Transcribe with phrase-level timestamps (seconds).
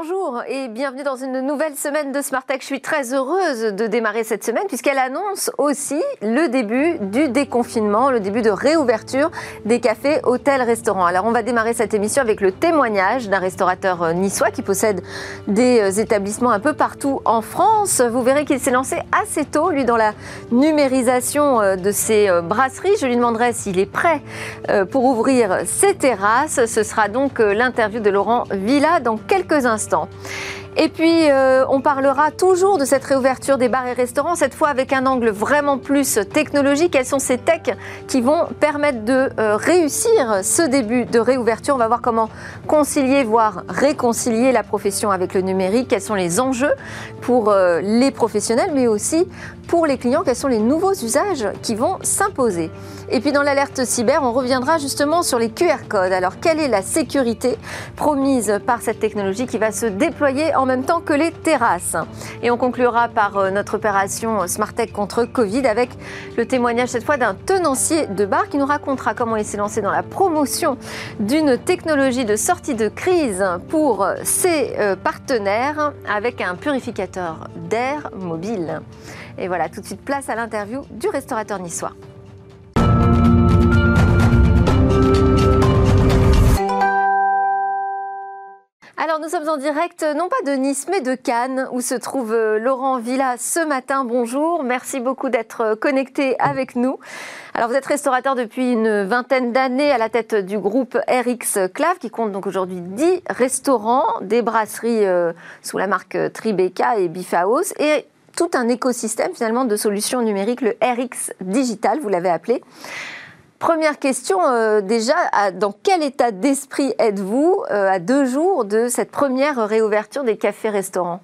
[0.00, 2.58] Bonjour et bienvenue dans une nouvelle semaine de Smart Tech.
[2.60, 8.12] Je suis très heureuse de démarrer cette semaine puisqu'elle annonce aussi le début du déconfinement,
[8.12, 9.32] le début de réouverture
[9.64, 11.04] des cafés, hôtels, restaurants.
[11.04, 15.02] Alors on va démarrer cette émission avec le témoignage d'un restaurateur niçois qui possède
[15.48, 18.00] des euh, établissements un peu partout en France.
[18.00, 20.12] Vous verrez qu'il s'est lancé assez tôt, lui, dans la
[20.52, 22.96] numérisation euh, de ses euh, brasseries.
[23.00, 24.22] Je lui demanderai s'il est prêt
[24.92, 26.66] pour ouvrir ses terrasses.
[26.66, 29.87] Ce sera donc l'interview de Laurent Villa dans quelques instants.
[29.88, 30.06] 这种。
[30.80, 34.92] Et puis, euh, on parlera toujours de cette réouverture des bars et restaurants, cette fois avec
[34.92, 36.92] un angle vraiment plus technologique.
[36.92, 41.78] Quelles sont ces techs qui vont permettre de euh, réussir ce début de réouverture On
[41.78, 42.30] va voir comment
[42.68, 45.88] concilier, voire réconcilier la profession avec le numérique.
[45.88, 46.74] Quels sont les enjeux
[47.22, 49.26] pour euh, les professionnels, mais aussi
[49.66, 52.70] pour les clients, quels sont les nouveaux usages qui vont s'imposer.
[53.10, 56.12] Et puis dans l'alerte cyber, on reviendra justement sur les QR codes.
[56.12, 57.58] Alors quelle est la sécurité
[57.94, 61.96] promise par cette technologie qui va se déployer en même temps que les terrasses
[62.42, 64.38] Et on conclura par euh, notre opération
[64.76, 65.90] Tech contre Covid avec
[66.36, 69.80] le témoignage cette fois d'un tenancier de bar qui nous racontera comment il s'est lancé
[69.80, 70.76] dans la promotion
[71.18, 78.80] d'une technologie de sortie de crise pour ses euh, partenaires avec un purificateur d'air mobile.
[79.38, 81.92] Et voilà, tout de suite, place à l'interview du restaurateur niçois.
[89.00, 92.32] Alors nous sommes en direct, non pas de Nice, mais de Cannes, où se trouve
[92.32, 94.04] euh, Laurent Villa ce matin.
[94.04, 96.98] Bonjour, merci beaucoup d'être euh, connecté avec nous.
[97.54, 101.98] Alors vous êtes restaurateur depuis une vingtaine d'années à la tête du groupe RX Clave,
[102.00, 107.72] qui compte donc aujourd'hui 10 restaurants, des brasseries euh, sous la marque Tribeca et House,
[107.78, 108.04] et
[108.36, 112.64] tout un écosystème finalement de solutions numériques, le RX Digital, vous l'avez appelé.
[113.58, 115.16] Première question, euh, déjà,
[115.54, 121.20] dans quel état d'esprit êtes-vous euh, à deux jours de cette première réouverture des cafés-restaurants?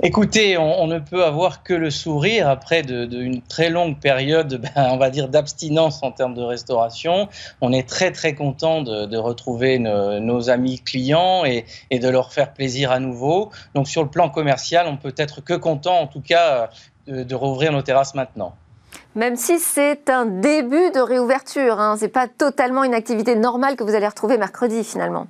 [0.00, 4.96] Écoutez, on, ne peut avoir que le sourire après d'une très longue période, ben, on
[4.96, 7.28] va dire, d'abstinence en termes de restauration.
[7.60, 12.92] On est très très content de, retrouver nos, amis clients et, de leur faire plaisir
[12.92, 13.50] à nouveau.
[13.74, 16.70] Donc sur le plan commercial, on peut être que content, en tout cas,
[17.08, 18.54] de, de rouvrir nos terrasses maintenant.
[19.14, 23.76] Même si c'est un début de réouverture, hein, ce n'est pas totalement une activité normale
[23.76, 25.28] que vous allez retrouver mercredi finalement.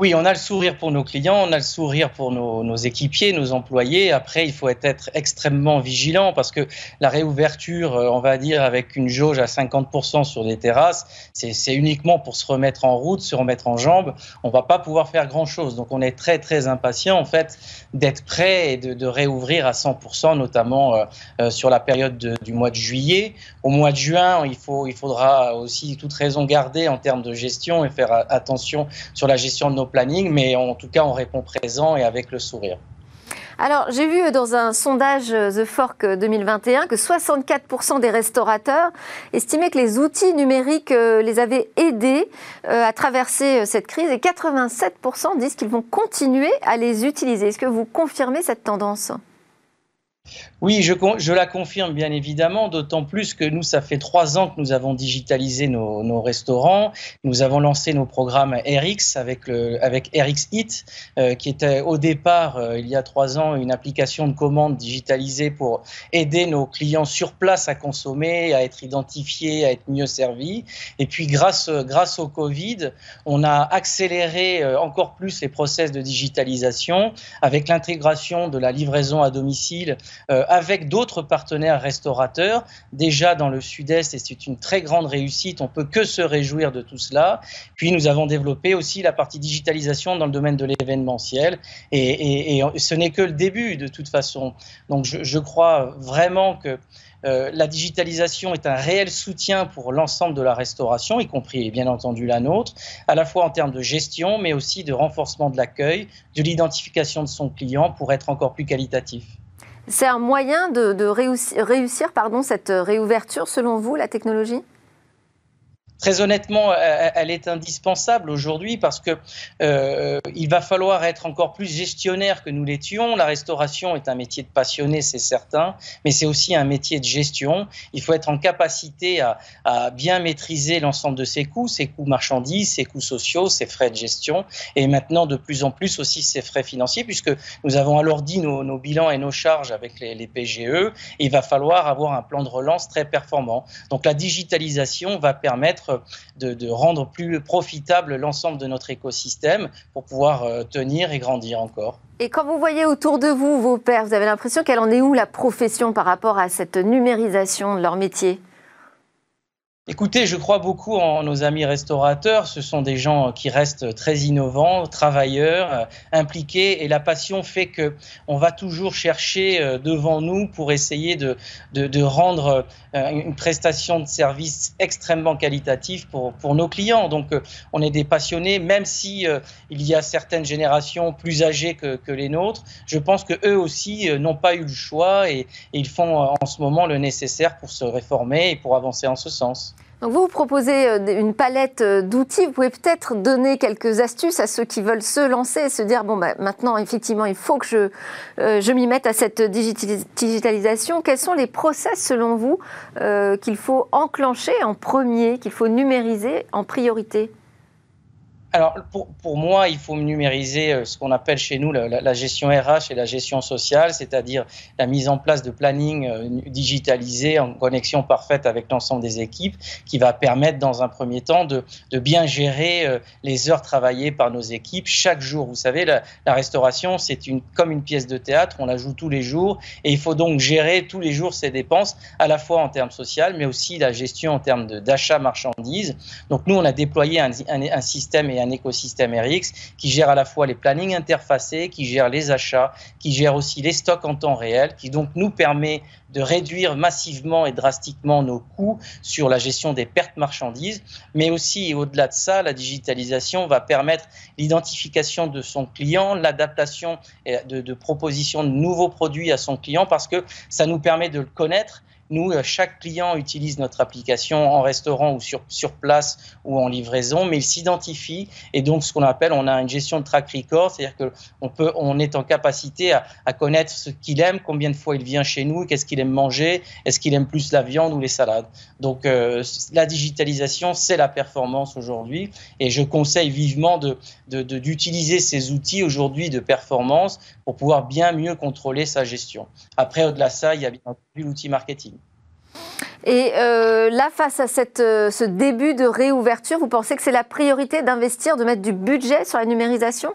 [0.00, 3.34] Oui, on a le sourire pour nos clients, on a le sourire pour nos, équipiers,
[3.34, 4.12] nos employés.
[4.12, 6.66] Après, il faut être extrêmement vigilant parce que
[7.00, 11.74] la réouverture, euh, on va dire, avec une jauge à 50% sur des terrasses, c'est
[11.74, 14.14] uniquement pour se remettre en route, se remettre en jambes.
[14.42, 15.76] On va pas pouvoir faire grand-chose.
[15.76, 17.58] Donc, on est très, très impatient, en fait,
[17.92, 21.04] d'être prêt et de, réouvrir à 100%, notamment euh,
[21.42, 23.34] euh, sur la période du mois de juillet.
[23.62, 27.34] Au mois de juin, il, faut, il faudra aussi toute raison garder en termes de
[27.34, 31.12] gestion et faire attention sur la gestion de nos planning, mais en tout cas, on
[31.12, 32.78] répond présent et avec le sourire.
[33.62, 38.90] Alors, j'ai vu dans un sondage The Fork 2021 que 64% des restaurateurs
[39.34, 42.30] estimaient que les outils numériques euh, les avaient aidés
[42.66, 47.48] euh, à traverser euh, cette crise et 87% disent qu'ils vont continuer à les utiliser.
[47.48, 49.12] Est-ce que vous confirmez cette tendance?
[50.60, 54.60] Oui, je, la confirme bien évidemment, d'autant plus que nous, ça fait trois ans que
[54.60, 56.92] nous avons digitalisé nos, restaurants.
[57.24, 60.84] Nous avons lancé nos programmes RX avec, le, avec RX Hit,
[61.18, 64.76] euh, qui était au départ, euh, il y a trois ans, une application de commande
[64.76, 65.82] digitalisée pour
[66.12, 70.64] aider nos clients sur place à consommer, à être identifiés, à être mieux servis.
[70.98, 72.92] Et puis, grâce, grâce au Covid,
[73.24, 79.22] on a accéléré euh, encore plus les process de digitalisation avec l'intégration de la livraison
[79.22, 79.96] à domicile
[80.30, 85.60] euh, avec d'autres partenaires restaurateurs déjà dans le sud-est et c'est une très grande réussite.
[85.60, 87.40] On peut que se réjouir de tout cela.
[87.76, 91.58] Puis nous avons développé aussi la partie digitalisation dans le domaine de l'événementiel
[91.92, 94.54] et, ce n'est que le début de toute façon.
[94.88, 96.78] Donc je, crois vraiment que
[97.24, 101.86] euh, la digitalisation est un réel soutien pour l'ensemble de la restauration, y compris bien
[101.86, 102.74] entendu la nôtre,
[103.06, 107.22] à la fois en termes de gestion, mais aussi de renforcement de l'accueil, de l'identification
[107.22, 109.24] de son client pour être encore plus qualitatif.
[109.88, 112.12] C'est un moyen de, réussir,
[112.42, 114.62] cette réouverture, selon vous, la technologie?
[116.00, 119.18] Très honnêtement, elle est indispensable aujourd'hui parce que
[119.62, 123.16] euh, il va falloir être encore plus gestionnaire que nous l'étions.
[123.16, 127.04] La restauration est un métier de passionné, c'est certain, mais c'est aussi un métier de
[127.04, 127.66] gestion.
[127.92, 132.06] Il faut être en capacité à, à bien maîtriser l'ensemble de ses coûts, ses coûts
[132.06, 134.44] marchandises, ses coûts sociaux, ses frais de gestion,
[134.76, 137.30] et maintenant de plus en plus aussi ses frais financiers, puisque
[137.64, 140.92] nous avons alourdi nos, nos bilans et nos charges avec les, les PGE.
[141.18, 143.64] Il va falloir avoir un plan de relance très performant.
[143.90, 146.04] Donc la digitalisation va permettre permettre
[146.36, 151.98] de, rendre plus profitable l'ensemble de notre écosystème pour pouvoir euh, tenir et grandir encore.
[152.18, 155.00] Et quand vous voyez autour de vous vos pères, vous avez l'impression qu'elle en est
[155.00, 158.40] où la profession par rapport à cette numérisation de leur métier?
[159.90, 162.46] Écoutez, je crois beaucoup en nos amis restaurateurs.
[162.46, 167.66] Ce sont des gens qui restent très innovants, travailleurs, euh, impliqués, et la passion fait
[167.66, 167.96] que
[168.28, 171.36] on va toujours chercher euh, devant nous pour essayer de,
[171.72, 177.08] de, rendre euh, une prestation de service extrêmement qualitative pour, pour nos clients.
[177.08, 177.32] Donc,
[177.72, 179.26] on est des passionnés, même si
[179.70, 182.62] il y a certaines générations plus âgées que, que, les nôtres.
[182.86, 186.62] Je pense que eux aussi n'ont pas eu le choix et ils font en ce
[186.62, 189.74] moment le nécessaire pour se réformer et pour avancer en ce sens.
[190.00, 192.46] Donc vous, proposez euh, une palette euh, d'outils.
[192.46, 196.04] Vous pouvez peut-être donner quelques astuces à ceux qui veulent se lancer et se dire
[196.04, 197.90] bon, bah, maintenant, effectivement, il faut que je,
[198.38, 201.02] euh, je m'y mette à cette digitalisation.
[201.02, 202.58] Quels sont les process, selon vous,
[203.40, 207.30] qu'il faut enclencher en premier, qu'il faut numériser en priorité?
[208.52, 212.14] Alors, pour, pour, moi, il faut numériser euh, ce qu'on appelle chez nous la, la,
[212.14, 214.44] gestion RH et la gestion sociale, c'est-à-dire
[214.76, 219.56] la mise en place de planning euh, digitalisé en connexion parfaite avec l'ensemble des équipes,
[219.86, 221.62] qui va permettre, dans un premier temps, de,
[221.92, 225.46] de, bien gérer euh, les heures travaillées par nos équipes chaque jour.
[225.46, 228.94] Vous savez, la, la restauration, c'est une, comme une pièce de théâtre, on la joue
[228.94, 232.38] tous les jours, et il faut donc gérer tous les jours ses dépenses, à la
[232.38, 235.96] fois en termes social, mais aussi la gestion en termes d'achat marchandises.
[236.30, 240.08] Donc, nous, on a déployé un, un, un système et un écosystème RX qui gère
[240.08, 244.04] à la fois les plannings interfacés, qui gère les achats, qui gère aussi les stocks
[244.04, 245.82] en temps réel, qui donc nous permet
[246.12, 250.82] de réduire massivement et drastiquement nos coûts sur la gestion des pertes marchandises,
[251.14, 254.06] mais aussi au-delà de ça, la digitalisation va permettre
[254.36, 260.08] l'identification de son client, l'adaptation de, de propositions de nouveaux produits à son client parce
[260.08, 264.62] que ça nous permet de le connaître nous, euh, chaque client utilise notre application en
[264.62, 269.02] restaurant ou sur, sur place ou en livraison, mais il s'identifie et donc ce qu'on
[269.02, 272.92] appelle, on a une gestion de track record, c'est-à-dire qu'on peut, on est en capacité
[272.92, 276.00] à, à connaître ce qu'il aime, combien de fois il vient chez nous, qu'est-ce qu'il
[276.00, 278.46] aime manger, est-ce qu'il aime plus la viande ou les salades.
[278.80, 279.42] Donc euh,
[279.72, 283.96] la digitalisation, c'est la performance aujourd'hui et je conseille vivement de,
[284.42, 289.46] d'utiliser de, ces outils aujourd'hui de performance pour pouvoir bien mieux contrôler sa gestion.
[289.76, 290.80] Après, au-delà de ça, il y a bien
[291.22, 291.94] l'outil marketing.
[293.04, 294.46] Et euh, là, face à
[294.80, 298.72] euh, ce début de réouverture, vous pensez que c'est la priorité d'investir, de mettre du
[298.72, 300.12] budget sur la numérisation?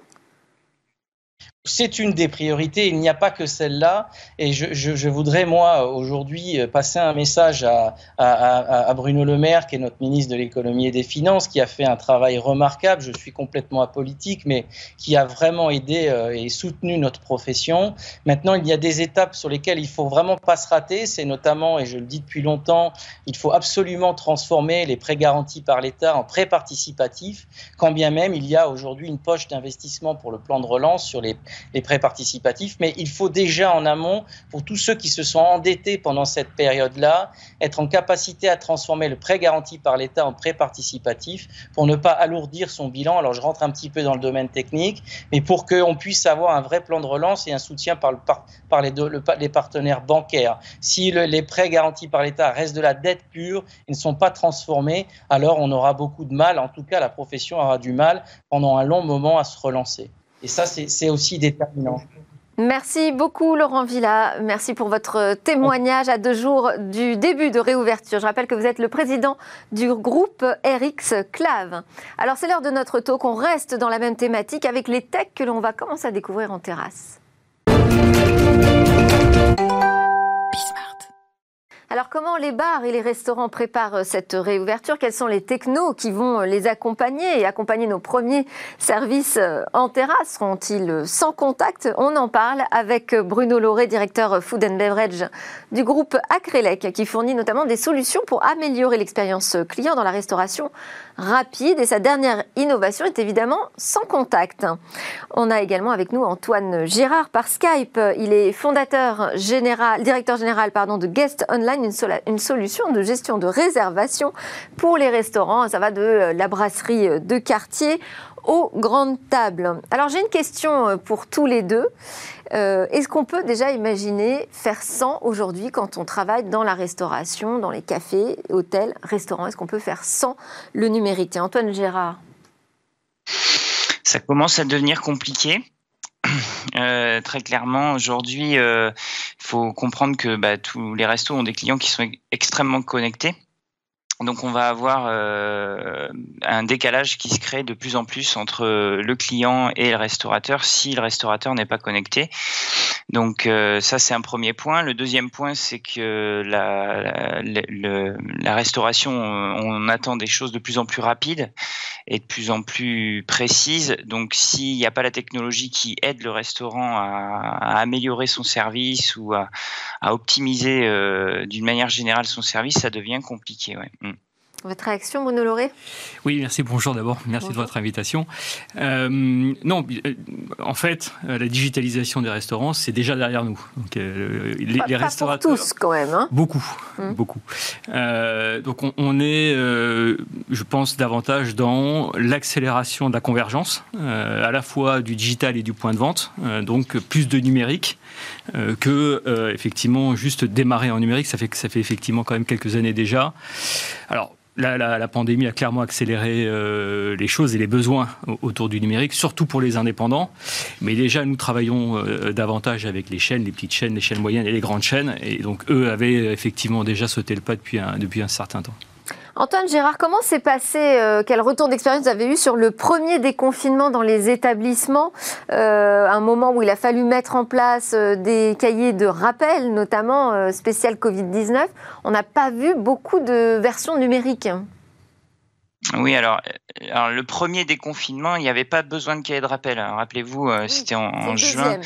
[1.65, 2.87] C'est une des priorités.
[2.87, 4.09] Il n'y a pas que celle-là.
[4.37, 9.37] Et je, je, je, voudrais, moi, aujourd'hui, passer un message à, à, à, Bruno Le
[9.37, 12.37] Maire, qui est notre ministre de l'économie et des finances, qui a fait un travail
[12.37, 13.01] remarquable.
[13.01, 14.65] Je suis complètement apolitique, mais
[14.97, 17.95] qui a vraiment aidé euh, et soutenu notre profession.
[18.25, 21.07] Maintenant, il y a des étapes sur lesquelles il faut vraiment pas se rater.
[21.07, 22.93] C'est notamment, et je le dis depuis longtemps,
[23.25, 27.47] il faut absolument transformer les prêts garantis par l'État en prêts participatifs,
[27.77, 31.05] quand bien même il y a aujourd'hui une poche d'investissement pour le plan de relance
[31.05, 31.35] sur les
[31.73, 35.39] les prêts participatifs, mais il faut déjà en amont, pour tous ceux qui se sont
[35.39, 37.31] endettés pendant cette période-là,
[37.61, 41.95] être en capacité à transformer le prêt garanti par l'État en prêt participatif pour ne
[41.95, 43.17] pas alourdir son bilan.
[43.17, 46.55] Alors je rentre un petit peu dans le domaine technique, mais pour qu'on puisse avoir
[46.55, 48.19] un vrai plan de relance et un soutien par, le,
[48.69, 50.59] par, les, partenaires bancaires.
[50.81, 54.31] Si les prêts garantis par l'État restent de la dette pure, ils ne sont pas
[54.31, 58.23] transformés, alors on aura beaucoup de mal, en tout cas la profession aura du mal
[58.49, 60.11] pendant un long moment à se relancer.
[60.45, 62.03] Et ça, c'est aussi déterminant.
[62.59, 64.35] Merci beaucoup Laurent Villa.
[64.43, 68.19] Merci pour votre témoignage à deux jours du début de réouverture.
[68.19, 69.37] Je rappelle que vous êtes le président
[69.71, 71.81] du groupe RX Clave.
[72.19, 73.25] Alors c'est l'heure de notre talk.
[73.25, 76.51] On reste dans la même thématique avec les techs que l'on va commencer à découvrir
[76.51, 77.19] en terrasse.
[82.15, 84.97] Comment les bars et les restaurants préparent euh, cette réouverture?
[84.97, 88.45] Quels sont les technos qui vont euh, les accompagner et accompagner nos premiers
[88.79, 90.29] services euh, en terrasse?
[90.29, 91.89] Seront-ils sans contact?
[91.97, 95.25] On en parle avec Bruno Lauré, directeur Food and Beverage
[95.73, 100.71] du groupe Acrelec, qui fournit notamment des solutions pour améliorer l'expérience client dans la restauration
[101.17, 101.79] rapide.
[101.79, 104.65] Et sa dernière innovation est évidemment sans contact.
[105.33, 107.99] On a également avec nous Antoine Girard par Skype.
[108.17, 113.47] Il est fondateur général, directeur général pardon, de Guest Online une, solution de gestion de
[113.47, 114.33] réservation
[114.77, 115.67] pour les restaurants.
[115.67, 117.99] Ça va de euh, la brasserie euh, de quartier
[118.43, 119.81] aux grandes tables.
[119.91, 121.87] Alors j'ai une question euh, pour tous les deux.
[122.51, 127.71] Est-ce qu'on peut déjà imaginer faire sans aujourd'hui quand on travaille dans la restauration, dans
[127.71, 129.47] les cafés, hôtels, restaurants?
[129.47, 130.37] Est-ce qu'on peut faire sans
[130.71, 131.35] le numérique?
[131.35, 132.19] Antoine Gérard
[134.03, 135.65] Ça commence à devenir compliqué.
[136.75, 138.91] Euh, très clairement, aujourd'hui, il euh,
[139.39, 143.33] faut comprendre que bah, tous les restos ont des clients qui sont extrêmement connectés.
[144.21, 146.07] Donc on va avoir euh,
[146.41, 150.63] un décalage qui se crée de plus en plus entre le client et le restaurateur
[150.63, 152.29] si le restaurateur n'est pas connecté.
[153.09, 154.83] Donc euh, ça c'est un premier point.
[154.83, 161.01] Le deuxième point c'est que la, restauration on attend des choses de plus en plus
[161.01, 161.51] rapides
[162.07, 163.97] et de plus en plus précises.
[164.05, 169.15] Donc s'il n'y a pas la technologie qui aide le restaurant à, améliorer son service
[169.15, 169.49] ou à,
[170.01, 173.75] optimiser euh, d'une manière générale son service, ça devient compliqué.
[174.01, 174.11] Mm.
[174.65, 175.69] Votre réaction, Bruno Loré
[176.25, 176.63] Oui, merci.
[176.63, 177.19] Bonjour d'abord.
[177.27, 178.25] Merci de votre invitation.
[178.77, 180.13] Euh, non, euh,
[180.57, 183.59] en fait, euh, la digitalisation des restaurants, c'est déjà derrière nous.
[183.77, 185.51] Donc, les, pas, restaurateurs.
[185.51, 186.09] Pour tous, quand même.
[186.09, 186.65] Hein beaucoup,
[186.97, 187.13] hum.
[187.13, 187.41] beaucoup.
[187.87, 195.15] donc, on, est, je pense, davantage dans l'accélération de la convergence, à la fois du
[195.15, 196.31] digital et du point de vente.
[196.63, 197.99] donc, plus de numérique
[198.79, 201.27] que, effectivement, juste démarrer en numérique.
[201.27, 203.33] Ça fait, ça fait effectivement quand même quelques années déjà.
[204.09, 208.09] Alors, la, pandémie a clairement accéléré euh, les choses et les besoins
[208.41, 210.31] autour du numérique, surtout pour les indépendants.
[210.81, 214.47] Mais déjà, nous travaillons euh, davantage avec les chaînes, les petites chaînes, les chaînes moyennes
[214.47, 215.15] et les grandes chaînes.
[215.21, 218.73] Et donc, eux avaient effectivement déjà sauté le pas depuis depuis un certain temps.
[219.37, 223.19] Antoine Gérard, comment s'est passé, euh, quel retour d'expérience vous avez eu sur le premier
[223.19, 225.11] déconfinement dans les établissements
[225.51, 229.73] euh, Un moment où il a fallu mettre en place euh, des cahiers de rappel,
[229.73, 231.67] notamment spécial Covid-19.
[232.05, 234.47] On n'a pas vu beaucoup de versions numériques.
[235.97, 236.39] Oui, alors,
[236.89, 239.79] alors, le premier déconfinement, il n'y avait pas besoin de cahier de rappel.
[239.79, 241.77] Rappelez-vous, c'était en, en juin.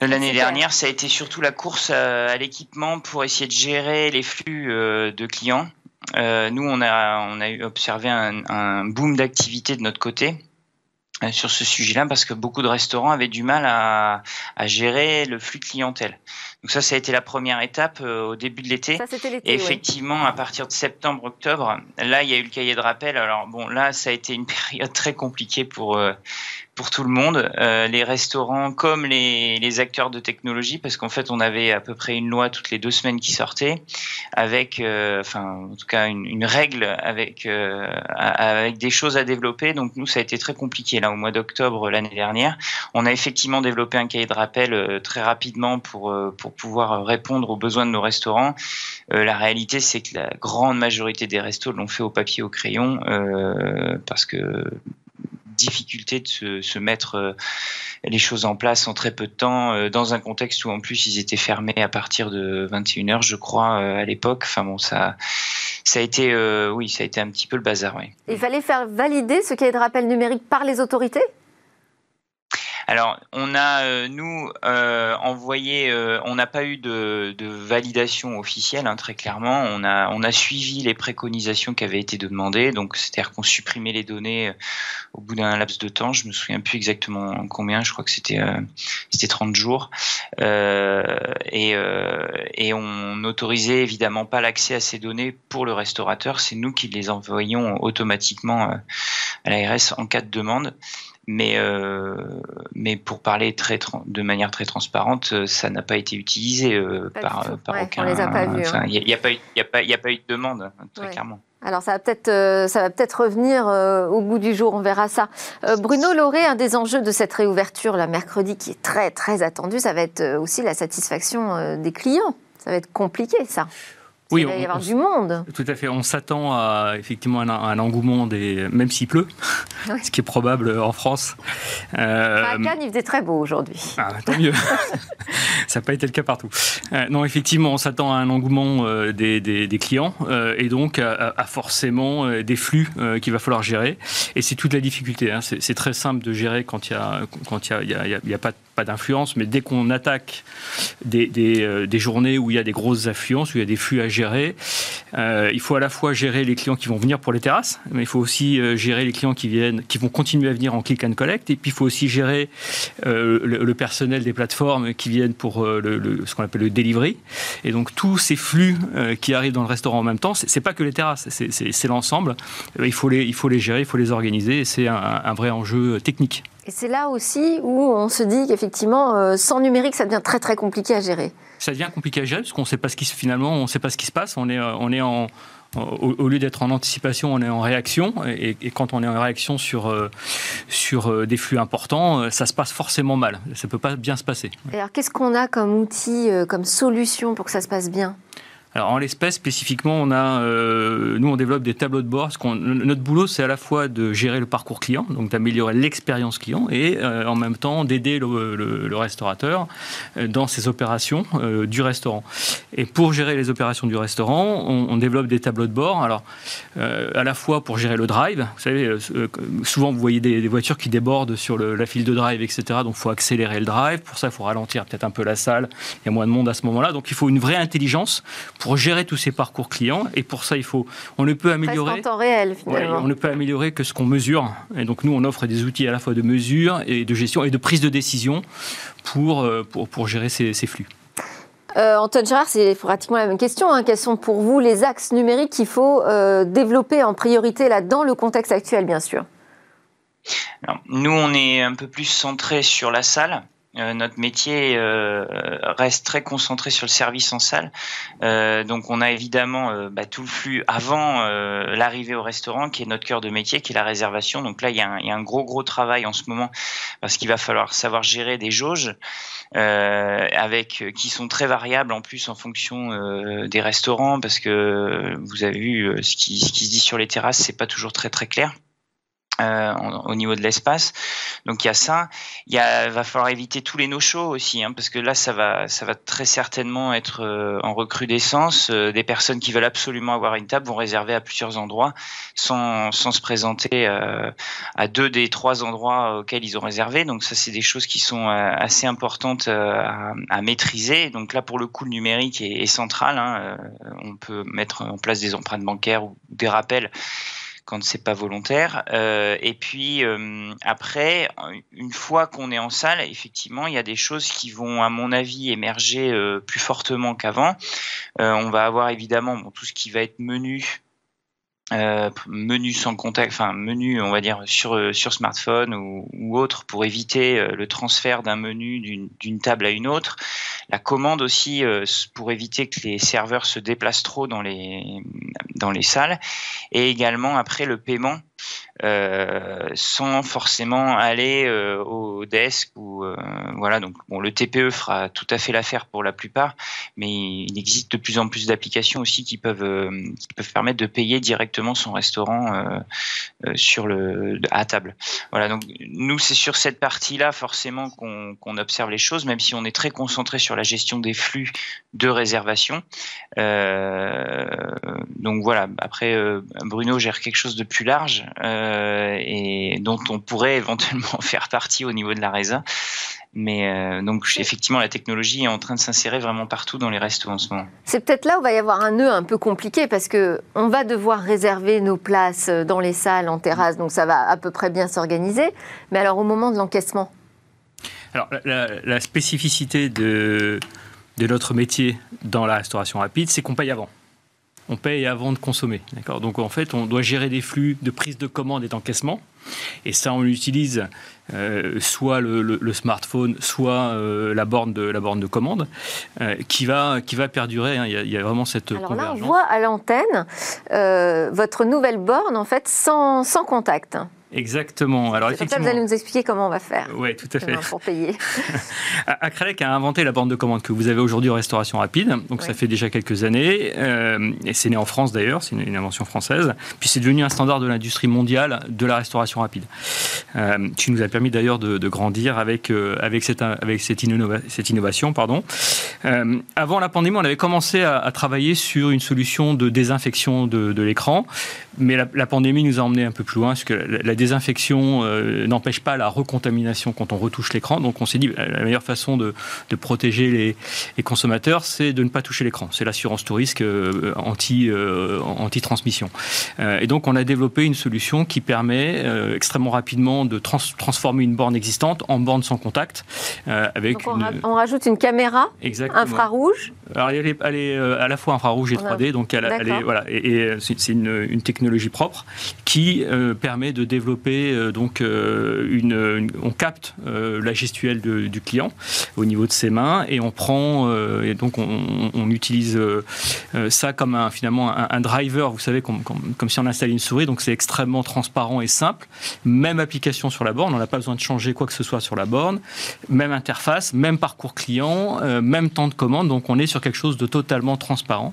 [0.00, 4.24] L'année dernière, ça a été surtout la course à l'équipement pour essayer de gérer les
[4.24, 5.68] flux de clients.
[6.16, 10.36] Euh, nous, on a, on a observé un, un boom d'activité de notre côté
[11.22, 14.22] euh, sur ce sujet-là parce que beaucoup de restaurants avaient du mal à,
[14.56, 16.18] à, gérer le flux de clientèle.
[16.62, 18.98] Donc ça, ça a été la première étape euh, au début de l'été.
[19.44, 23.16] Et effectivement, à partir de septembre-octobre, là, il y a eu le cahier de rappel.
[23.16, 26.00] Alors bon, là, ça a été une période très compliquée pour
[26.74, 31.10] pour tout le monde, euh, les restaurants comme les, les, acteurs de technologie, parce qu'en
[31.10, 33.82] fait on avait à peu près une loi toutes les deux semaines qui sortait,
[34.32, 37.86] avec, euh, enfin en tout cas une, une règle avec euh,
[38.16, 39.74] avec des choses à développer.
[39.74, 42.56] Donc nous ça a été très compliqué là au mois d'octobre l'année dernière.
[42.94, 47.04] On a effectivement développé un cahier de rappel euh, très rapidement pour euh, pour pouvoir
[47.04, 48.54] répondre aux besoins de nos restaurants.
[49.10, 52.98] la réalité c'est que la grande majorité des restos l'ont fait au papier au crayon
[54.06, 54.64] parce que
[55.56, 57.32] difficulté de se, mettre euh,
[58.04, 60.80] les choses en place en très peu de temps, euh, dans un contexte où en
[60.80, 64.42] plus ils étaient fermés à partir de 21h, je crois, euh, à l'époque.
[64.44, 65.16] Enfin bon, ça,
[65.84, 66.34] ça a été,
[66.70, 67.96] oui, ça a été un petit peu le bazar.
[67.96, 68.10] Oui.
[68.28, 71.22] Il fallait faire valider ce cahier de rappel numérique par les autorités?
[72.92, 78.86] Alors, on a, euh, nous, euh, envoyé, euh, on n'a pas eu de, validation officielle,
[78.86, 79.62] hein, très clairement.
[79.62, 79.82] On
[80.22, 82.70] a, suivi les préconisations qui avaient été demandées.
[82.70, 84.52] Donc, c'est-à-dire qu'on supprimait les données
[85.14, 86.12] au bout d'un laps de temps.
[86.12, 87.80] Je me souviens plus exactement combien.
[87.82, 88.40] Je crois que c'était
[89.08, 89.90] c'était 30 jours.
[90.38, 96.40] et, et on n'autorisait évidemment pas l'accès à ces données pour le restaurateur.
[96.40, 98.80] C'est nous qui les envoyons automatiquement
[99.44, 100.74] à l'ARS en cas de demande.
[101.28, 102.16] Mais, euh,
[102.74, 107.12] mais pour parler très de manière très transparente, euh, ça n'a pas été utilisé euh,
[107.20, 108.06] par, par aucun.
[108.08, 108.14] Il
[109.04, 111.38] n'y a, pas eu, a, pas, a pas eu de demande, hein, très clairement.
[111.64, 112.26] Alors ça va peut-être
[112.68, 113.66] ça va peut-être revenir
[114.10, 115.28] au bout du jour, on verra ça.
[115.78, 119.78] Bruno Lauré, un des enjeux de cette réouverture la mercredi qui est très très attendu,
[119.78, 122.34] ça va être aussi la satisfaction des clients.
[122.58, 123.68] Ça va être compliqué ça.
[124.32, 125.44] Oui, il va y avoir du monde.
[125.54, 125.88] Tout à fait.
[125.88, 129.28] On s'attend à effectivement un, un, engouement des, même s'il pleut,
[130.02, 131.36] ce qui est probable en France.
[131.98, 133.80] Euh, à Cannes, il faisait très beau aujourd'hui.
[133.98, 134.52] Ah, tant mieux.
[135.66, 136.48] Ça n'a pas été le cas partout.
[136.92, 140.68] Euh, non, effectivement, on s'attend à un engouement euh, des, des, des, clients euh, et
[140.68, 143.98] donc à, à forcément euh, des flux euh, qu'il va falloir gérer.
[144.36, 145.30] Et c'est toute la difficulté.
[145.30, 145.40] Hein.
[145.40, 148.34] C'est très simple de gérer quand il y a quand y a, y a, y
[148.34, 150.44] a pas pas d'influence, mais dès qu'on attaque
[151.04, 153.66] des, des, des, journées où il y a des grosses affluences, où il y a
[153.66, 154.54] des flux à gérer
[155.14, 157.80] euh, il faut à la fois gérer les clients qui vont venir pour les terrasses,
[157.90, 160.74] mais il faut aussi euh, gérer les clients qui viennent, qui vont continuer à venir
[160.74, 162.48] en click and collect, et puis il faut aussi gérer
[163.06, 167.16] euh, le, personnel des plateformes qui viennent pour le, ce qu'on appelle le delivery.
[167.64, 168.76] Et donc tous ces flux
[169.20, 172.36] qui arrivent dans le restaurant en même temps, c'est pas que les terrasses, c'est l'ensemble.
[172.78, 175.50] il faut les, il faut les gérer, il faut les organiser, et c'est un vrai
[175.50, 176.44] enjeu technique.
[176.66, 180.54] Et c'est là aussi où on se dit qu'effectivement, sans numérique, ça devient très très
[180.54, 183.04] compliqué à gérer ça devient compliqué à gérer parce qu'on ne sait pas ce qui
[183.04, 184.36] finalement on sait pas ce qui se passe.
[184.36, 185.28] On est euh, on est en
[185.74, 188.12] au, lieu d'être en anticipation, on est en réaction.
[188.26, 190.10] Et, quand on est en réaction sur, euh,
[190.68, 193.40] sur euh, des flux importants, ça se passe forcément mal.
[193.54, 194.50] Ça ne peut pas bien se passer.
[194.70, 198.16] alors, qu'est-ce qu'on a comme outil, comme solution pour que ça se passe bien?
[198.74, 202.30] Alors en l'espèce spécifiquement, on a, euh, nous on développe des tableaux de bord.
[202.44, 206.68] Notre boulot c'est à la fois de gérer le parcours client, donc d'améliorer l'expérience client,
[206.70, 209.66] et euh, en même temps d'aider le, restaurateur
[210.16, 211.24] euh, dans ses opérations
[211.66, 212.22] du restaurant.
[212.76, 216.02] Et pour gérer les opérations du restaurant, on, développe des tableaux de bord.
[216.02, 216.22] Alors
[216.76, 218.96] à la fois pour gérer le drive, vous savez,
[219.64, 222.62] souvent vous voyez des, voitures qui débordent sur la file de drive, etc.
[222.84, 224.00] Donc il faut accélérer le drive.
[224.00, 225.68] Pour ça, il faut ralentir peut-être un peu la salle.
[225.96, 226.92] Il y a moins de monde à ce moment-là.
[226.92, 228.22] Donc il faut une vraie intelligence
[228.76, 230.04] gérer tous ces parcours clients.
[230.14, 230.86] Et pour ça, il faut,
[231.18, 232.00] on ne peut améliorer.
[232.00, 232.98] en temps réel, finalement.
[232.98, 234.52] on ne peut améliorer que ce qu'on mesure.
[234.76, 237.44] Et donc, nous, on offre des outils à la fois de mesure et de gestion
[237.44, 238.42] et de prise de décision
[239.04, 240.86] pour, euh, pour, pour gérer ces, ces flux.
[241.76, 243.72] Euh, Antoine Gérard, c'est pratiquement la même question.
[243.72, 243.82] Hein.
[243.82, 248.04] Quels sont pour vous les axes numériques qu'il faut euh, développer en priorité là dans
[248.04, 249.24] le contexte actuel, bien sûr?
[250.86, 253.42] Nous, on est un peu plus centré sur la salle.
[253.78, 255.24] Euh, notre métier euh,
[255.78, 257.72] reste très concentré sur le service en salle.
[258.22, 262.86] Euh, donc on a évidemment bah, tout le flux avant l'arrivée au restaurant, qui est
[262.86, 264.42] notre cœur de métier, qui est la réservation.
[264.42, 266.50] Donc là, il y, a un, gros gros travail en ce moment
[267.00, 268.94] parce qu'il va falloir savoir gérer des jauges
[269.54, 275.58] avec qui sont très variables en plus en fonction des restaurants, parce que vous avez
[275.58, 278.26] vu ce qui, ce qui se dit sur les terrasses, c'est pas toujours très très
[278.26, 278.54] clair.
[279.42, 280.92] Euh, au niveau de l'espace.
[281.46, 282.08] Donc il y a ça.
[282.46, 285.84] Il va falloir éviter tous les no-shows aussi, hein, parce que là ça va, ça
[285.84, 288.70] va très certainement être euh, en recrudescence.
[288.70, 291.94] Euh, des personnes qui veulent absolument avoir une table vont réserver à plusieurs endroits
[292.34, 297.04] sans, sans se présenter à deux des trois endroits auxquels ils ont réservé.
[297.04, 301.10] Donc ça c'est des choses qui sont assez importantes à, maîtriser.
[301.10, 303.18] Donc là pour le coup le numérique est, est central.
[303.18, 303.56] Hein.
[304.02, 306.90] on peut mettre en place des empreintes bancaires ou des rappels
[307.64, 308.84] quand c'est pas volontaire.
[308.92, 311.28] Euh, et puis euh, après,
[311.72, 314.90] une fois qu'on est en salle, effectivement, il y a des choses qui vont, à
[314.90, 317.56] mon avis, émerger euh, plus fortement qu'avant.
[318.18, 320.82] on va avoir évidemment bon, tout ce qui va être menu
[321.72, 326.38] euh, menu sans contact, enfin menu, on va dire sur euh, sur smartphone ou, ou
[326.38, 330.16] autre pour éviter euh, le transfert d'un menu d'une table à une autre.
[330.68, 331.64] La commande aussi
[332.14, 334.82] pour éviter que les serveurs se déplacent trop dans les
[335.54, 336.18] dans les salles
[336.70, 338.31] et également après le paiement euh,
[339.74, 343.16] sans forcément aller euh, au desk ou euh,
[343.56, 343.80] voilà.
[343.80, 346.56] Donc bon le TPE fera tout à fait l'affaire pour la plupart
[346.96, 350.86] mais il existe de plus en plus d'applications aussi qui peuvent qui peuvent permettre de
[350.86, 352.82] payer directement son restaurant
[353.54, 354.96] sur le à table.
[355.30, 359.54] Voilà donc nous c'est sur cette partie là forcément qu'on observe les choses même si
[359.54, 361.52] on est très concentré sur la gestion des flux
[361.94, 362.82] de réservation.
[363.36, 363.42] Donc
[365.42, 365.68] voilà.
[365.78, 366.16] Après
[366.64, 371.84] Bruno gère quelque chose de plus large euh, et dont on pourrait éventuellement faire partie
[371.84, 372.64] au niveau de la résa.
[373.34, 376.98] Mais euh, donc effectivement, la technologie est en train de s'insérer vraiment partout dans les
[376.98, 377.66] restos en ce moment.
[377.84, 380.68] C'est peut-être là où va y avoir un nœud un peu compliqué parce que on
[380.68, 384.50] va devoir réserver nos places dans les salles, en terrasse, donc ça va à peu
[384.50, 385.50] près bien s'organiser.
[385.90, 387.10] Mais alors au moment de l'encaissement?
[388.12, 390.60] Alors la, spécificité de,
[391.16, 393.88] de notre métier dans la restauration rapide, c'est qu'on paye avant
[394.72, 395.82] on paye avant de consommer.
[395.92, 396.20] D'accord?
[396.20, 399.20] Donc en fait, on doit gérer des flux de prise de commande et d'encaissement.
[399.84, 400.86] Et ça, on utilise
[401.34, 405.66] euh, soit le, smartphone, soit euh, la, borne de, la borne de commande,
[406.20, 407.76] euh, qui, va, qui va perdurer.
[407.76, 407.86] Hein.
[407.86, 410.26] Il, y a, vraiment cette Alors là, on voit à l'antenne
[411.34, 413.98] votre nouvelle borne, en fait, sans, sans contact.
[414.32, 415.14] Exactement.
[415.14, 416.88] Alors effectivement, vous allez nous expliquer comment on va faire.
[416.96, 417.52] Oui, tout à fait.
[417.68, 418.16] Pour payer.
[419.06, 422.16] Acrelec a inventé la borne de commande que vous avez aujourd'hui en restauration rapide.
[422.28, 425.42] Donc ça fait déjà quelques années euh, et c'est né en France d'ailleurs.
[425.42, 426.54] C'est une, invention française.
[426.80, 429.64] Puis c'est devenu un standard de l'industrie mondiale de la restauration rapide.
[430.36, 434.00] Euh, qui nous a permis d'ailleurs de, grandir avec euh, avec cette avec cette,
[434.48, 435.44] cette innovation, pardon.
[436.04, 440.72] Euh, avant la pandémie, on avait commencé à, travailler sur une solution de désinfection de,
[440.72, 441.26] de l'écran,
[441.78, 444.14] mais la, la, pandémie nous a emmené un peu plus loin, parce que la, la
[444.22, 447.80] désinfection euh, n'empêche pas la recontamination quand on retouche l'écran.
[447.80, 449.34] Donc on s'est dit la meilleure façon de,
[449.80, 450.54] protéger
[450.96, 452.68] les, consommateurs, c'est de ne pas toucher l'écran.
[452.70, 456.08] C'est l'assurance tout risque euh, anti, euh, anti-transmission.
[456.80, 459.04] et donc on a développé une solution qui permet
[459.34, 463.04] extrêmement rapidement de transformer une borne existante en borne sans contact.
[463.46, 465.50] avec on, rajoute une caméra
[465.94, 470.56] infrarouge Alors elle est, à la fois infrarouge et 3D, donc elle, est, voilà, et,
[470.60, 472.24] c'est une, une, technologie propre
[472.64, 473.04] qui
[473.40, 478.72] permet de développer développer donc une, on capte la gestuelle du client
[479.16, 482.78] au niveau de ses mains et on prend et donc on, utilise
[483.68, 487.26] ça comme un, finalement un, driver, vous savez, comme, si on installait une souris.
[487.26, 489.06] Donc c'est extrêmement transparent et simple.
[489.44, 492.00] Même application sur la borne, on n'a pas besoin de changer quoi que ce soit
[492.00, 492.60] sur la borne.
[493.08, 496.28] Même interface, même parcours client, même temps de commande.
[496.28, 498.32] Donc on est sur quelque chose de totalement transparent,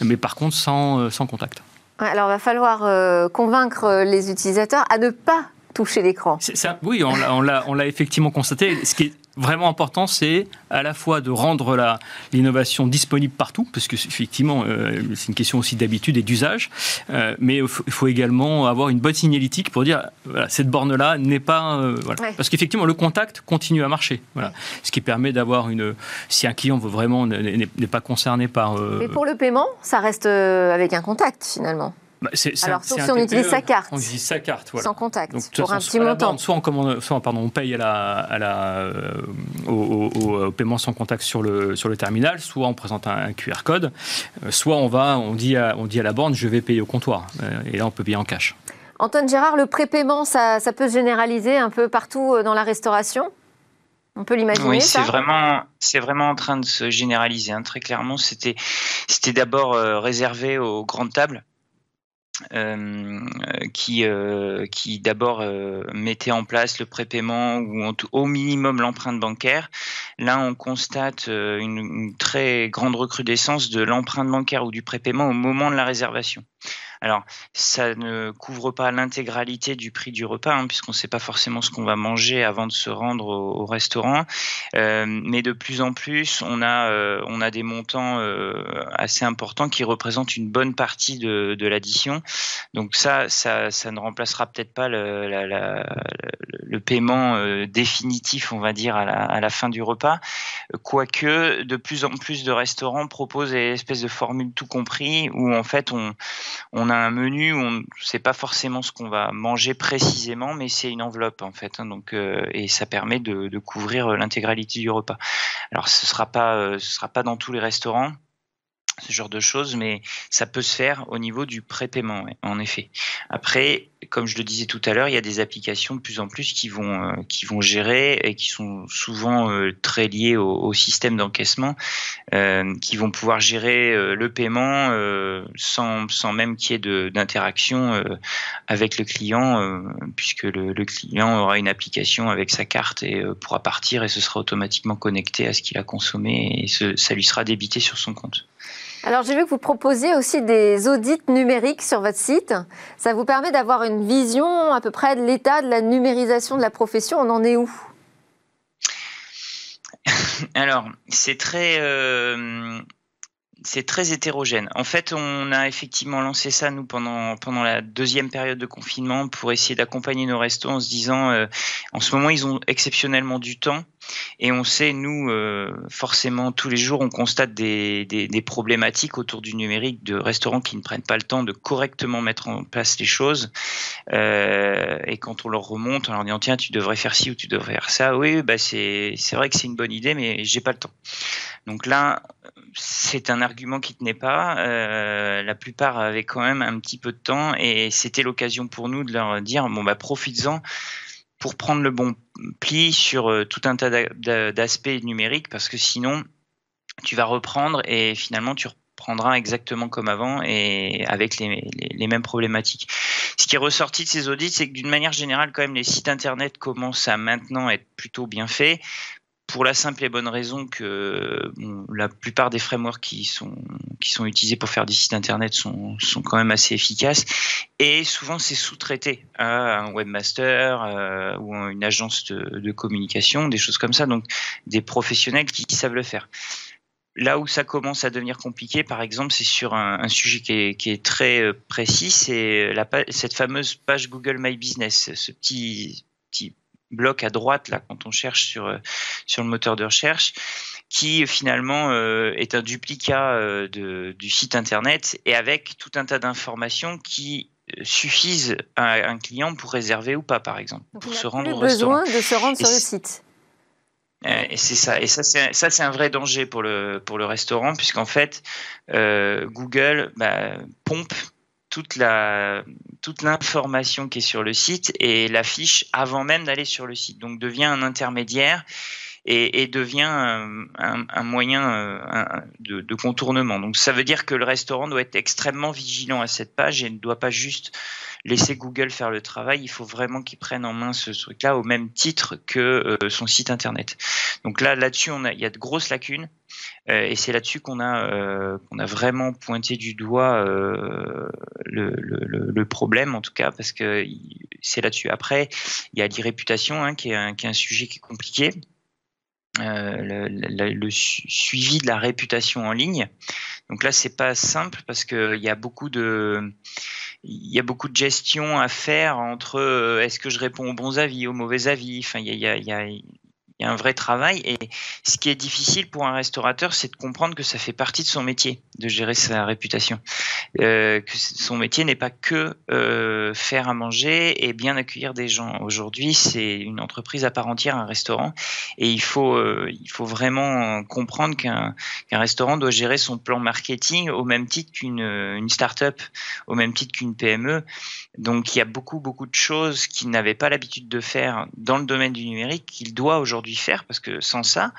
[0.00, 1.62] mais par contre sans contact.
[1.98, 6.38] Alors, il va falloir euh, convaincre les utilisateurs à ne pas toucher l'écran.
[6.82, 8.84] Oui, on l'a effectivement constaté.
[8.84, 11.98] Ce qui est vraiment important, c'est à la fois de rendre
[12.32, 16.70] l'innovation disponible partout, parce que effectivement, euh, c'est une question aussi d'habitude et d'usage,
[17.10, 21.40] euh, mais il faut, également avoir une bonne signalétique pour dire, voilà, cette borne-là n'est
[21.40, 21.76] pas...
[21.76, 22.32] Euh, voilà.
[22.36, 24.20] Parce qu'effectivement, le contact continue à marcher.
[24.34, 24.52] Voilà.
[24.82, 25.94] Ce qui permet d'avoir une...
[26.28, 28.78] Si un client veut vraiment n'est pas concerné par...
[28.78, 31.94] Mais pour le paiement, ça reste avec un contact finalement.
[32.20, 32.30] Bah,
[32.62, 33.88] Alors, sauf si on utilise sa carte.
[33.92, 36.36] On utilise sa carte, Sans contact, pour un petit montant.
[36.36, 39.22] soit, on commande, soit pardon, on paye à la, à la, euh,
[39.68, 43.92] au, paiement sans contact sur le, sur le terminal, soit on présente un, QR code,
[44.44, 46.80] euh, soit on, va, on, dit à, on dit à la borne, je vais payer
[46.80, 47.28] au comptoir.
[47.42, 48.56] Euh, et là, on peut payer en cash.
[48.98, 53.30] Antoine Gérard, le prépaiement, ça, ça peut se généraliser un peu partout dans la restauration?
[54.16, 54.68] On peut l'imaginer.
[54.68, 57.52] Oui, c'est vraiment, c'est vraiment en train de se généraliser.
[57.52, 57.62] Hein.
[57.62, 58.56] Très clairement, c'était,
[59.06, 61.44] c'était d'abord réservé aux grandes tables.
[62.52, 63.20] Euh,
[63.74, 69.70] qui, euh, qui d'abord euh, mettait en place le prépaiement ou au minimum l'empreinte bancaire.
[70.18, 75.32] Là, on constate une, une, très grande recrudescence de l'empreinte bancaire ou du prépaiement au
[75.32, 76.44] moment de la réservation.
[77.00, 81.18] Alors, ça ne couvre pas l'intégralité du prix du repas, hein, puisqu'on ne sait pas
[81.18, 84.24] forcément ce qu'on va manger avant de se rendre au, restaurant.
[84.74, 89.84] Euh, mais de plus en plus, on a, euh, des montants euh, assez importants qui
[89.84, 92.22] représentent une bonne partie de, l'addition.
[92.74, 95.84] Donc ça, ça, ne remplacera peut-être pas le,
[96.84, 100.20] paiement définitif, on va dire, à la, à la, fin du repas.
[100.82, 105.54] Quoique, de plus en plus de restaurants proposent des espèces de formules tout compris, où
[105.54, 106.14] en fait, on,
[106.72, 109.74] on on a un menu où on ne sait pas forcément ce qu'on va manger
[109.74, 111.80] précisément, mais c'est une enveloppe en fait.
[111.80, 115.18] Hein, donc, euh, et ça permet de, couvrir euh, l'intégralité du repas.
[115.70, 118.12] Alors, ce sera euh, sera pas dans tous les restaurants
[119.00, 122.90] ce genre de choses, mais ça peut se faire au niveau du prépaiement, en effet.
[123.30, 126.20] Après, comme je le disais tout à l'heure, il y a des applications de plus
[126.20, 130.36] en plus qui vont euh, qui vont gérer et qui sont souvent euh, très liées
[130.36, 131.74] au, système d'encaissement,
[132.32, 134.90] euh, qui vont pouvoir gérer le paiement
[135.56, 138.02] sans sans même qu'il y ait d'interaction
[138.66, 139.82] avec le client,
[140.14, 144.40] puisque le, client aura une application avec sa carte et pourra partir et ce sera
[144.40, 148.46] automatiquement connecté à ce qu'il a consommé et ça lui sera débité sur son compte.
[149.04, 152.54] Alors j'ai vu que vous proposiez aussi des audits numériques sur votre site.
[152.96, 156.62] Ça vous permet d'avoir une vision à peu près de l'état de la numérisation de
[156.62, 157.18] la profession.
[157.20, 157.70] On en est où?
[160.54, 161.78] Alors c'est très...
[161.80, 162.80] Euh,
[163.64, 164.68] c'est très hétérogène.
[164.76, 169.28] En fait, on a effectivement lancé ça nous pendant pendant la deuxième période de confinement
[169.28, 171.46] pour essayer d'accompagner nos restos en se disant, euh,
[171.92, 173.84] en ce moment ils ont exceptionnellement du temps
[174.38, 178.06] et on sait nous euh, forcément tous les jours on constate des,
[178.44, 182.48] problématiques autour du numérique de restaurants qui ne prennent pas le temps de correctement mettre
[182.48, 183.52] en place les choses
[184.12, 187.34] euh, et quand on leur remonte en leur disant tiens tu devrais faire ci ou
[187.34, 190.44] tu devrais faire ça oui bah c'est c'est vrai que c'est une bonne idée mais
[190.44, 190.90] j'ai pas le temps.
[191.66, 192.22] Donc là
[192.74, 194.58] c'est un argument qui tenait pas.
[194.58, 198.88] Euh, la plupart avaient quand même un petit peu de temps et c'était l'occasion pour
[198.88, 200.62] nous de leur dire bon bah profites-en
[201.38, 202.14] pour prendre le bon
[202.60, 203.90] pli sur euh, tout un tas
[204.52, 206.24] d'aspects numériques parce que sinon
[207.04, 212.22] tu vas reprendre et finalement tu reprendras exactement comme avant et avec les, les mêmes
[212.22, 212.88] problématiques.
[213.38, 215.84] Ce qui est ressorti de ces audits, c'est que d'une manière générale, quand même, les
[215.84, 218.80] sites internet commencent à maintenant être plutôt bien faits
[219.48, 221.50] pour la simple et bonne raison que
[221.92, 223.56] la plupart des frameworks qui sont
[224.00, 227.24] qui sont utilisés pour faire des sites internet sont sont quand même assez efficaces
[227.78, 233.78] et souvent c'est sous-traité à un webmaster euh, ou une agence de, communication, des choses
[233.78, 234.24] comme ça, donc
[234.66, 236.28] des professionnels qui, savent le faire.
[237.16, 240.52] Là où ça commence à devenir compliqué, par exemple, c'est sur un, un, sujet qui
[240.52, 242.72] est, qui est très euh, précis, c'est
[243.08, 246.54] cette fameuse page Google My Business, ce petit, petit
[246.90, 248.78] bloc à droite là quand on cherche sur euh,
[249.26, 250.34] sur le moteur de recherche
[250.88, 256.04] qui finalement euh, est un duplicat euh, de, du site internet et avec tout un
[256.04, 257.50] tas d'informations qui
[257.82, 262.04] suffisent à un client pour réserver ou pas par exemple pour se rendre au besoin
[262.04, 263.22] de se rendre sur le site.
[264.24, 267.26] Et c'est ça, et ça c'est ça c'est un vrai danger pour le pour le
[267.26, 268.42] restaurant puisqu'en fait
[268.90, 271.12] Google bah, pompe
[271.82, 277.18] toute l'information qui est sur le site et l'affiche avant même d'aller sur le site.
[277.18, 278.64] Donc devient un intermédiaire
[279.24, 283.60] et, devient un, moyen euh, de, contournement.
[283.60, 286.90] Donc ça veut dire que le restaurant doit être extrêmement vigilant à cette page et
[286.90, 287.76] ne doit pas juste
[288.24, 289.60] laisser Google faire le travail.
[289.62, 293.26] Il faut vraiment qu'il prenne en main ce truc-là au même titre que euh, son
[293.26, 293.96] site internet.
[294.44, 296.28] Donc là, là-dessus, il y a de grosses lacunes.
[296.88, 300.44] Euh, et c'est là-dessus qu'on a, euh, qu'on a vraiment pointé du doigt
[301.64, 304.06] le, problème, en tout cas, parce que
[304.60, 305.08] c'est là-dessus.
[305.08, 305.48] Après,
[305.92, 308.50] il y a l'irréputation, hein, qui est un sujet qui est compliqué.
[309.60, 313.08] Euh, le, le, suivi de la réputation en ligne.
[313.70, 316.52] Donc là, c'est pas simple parce qu'il y a beaucoup de
[317.24, 320.74] il y a beaucoup de gestion à faire entre euh, est-ce que je réponds aux
[320.74, 322.00] bons avis, aux mauvais avis?
[322.04, 322.86] Enfin, il y a, il y a,
[323.58, 324.40] il y a un vrai travail.
[324.44, 324.56] Et
[325.02, 328.08] ce qui est difficile pour un restaurateur, c'est de comprendre que ça fait partie de
[328.08, 329.98] son métier, de gérer sa réputation.
[330.60, 335.28] Euh, que son métier n'est pas que euh, faire à manger et bien accueillir des
[335.28, 335.58] gens.
[335.60, 338.32] Aujourd'hui, c'est une entreprise à part entière, un restaurant.
[338.78, 341.74] Et il faut, euh, il faut vraiment comprendre qu'un
[342.08, 346.00] qu'un restaurant doit gérer son plan marketing au même titre qu'une une start-up,
[346.46, 347.64] au même titre qu'une PME.
[348.16, 351.78] Donc il y a beaucoup, beaucoup de choses qu'il n'avait pas l'habitude de faire dans
[351.78, 354.72] le domaine du numérique qu'il doit aujourd'hui faire parce que sans ça,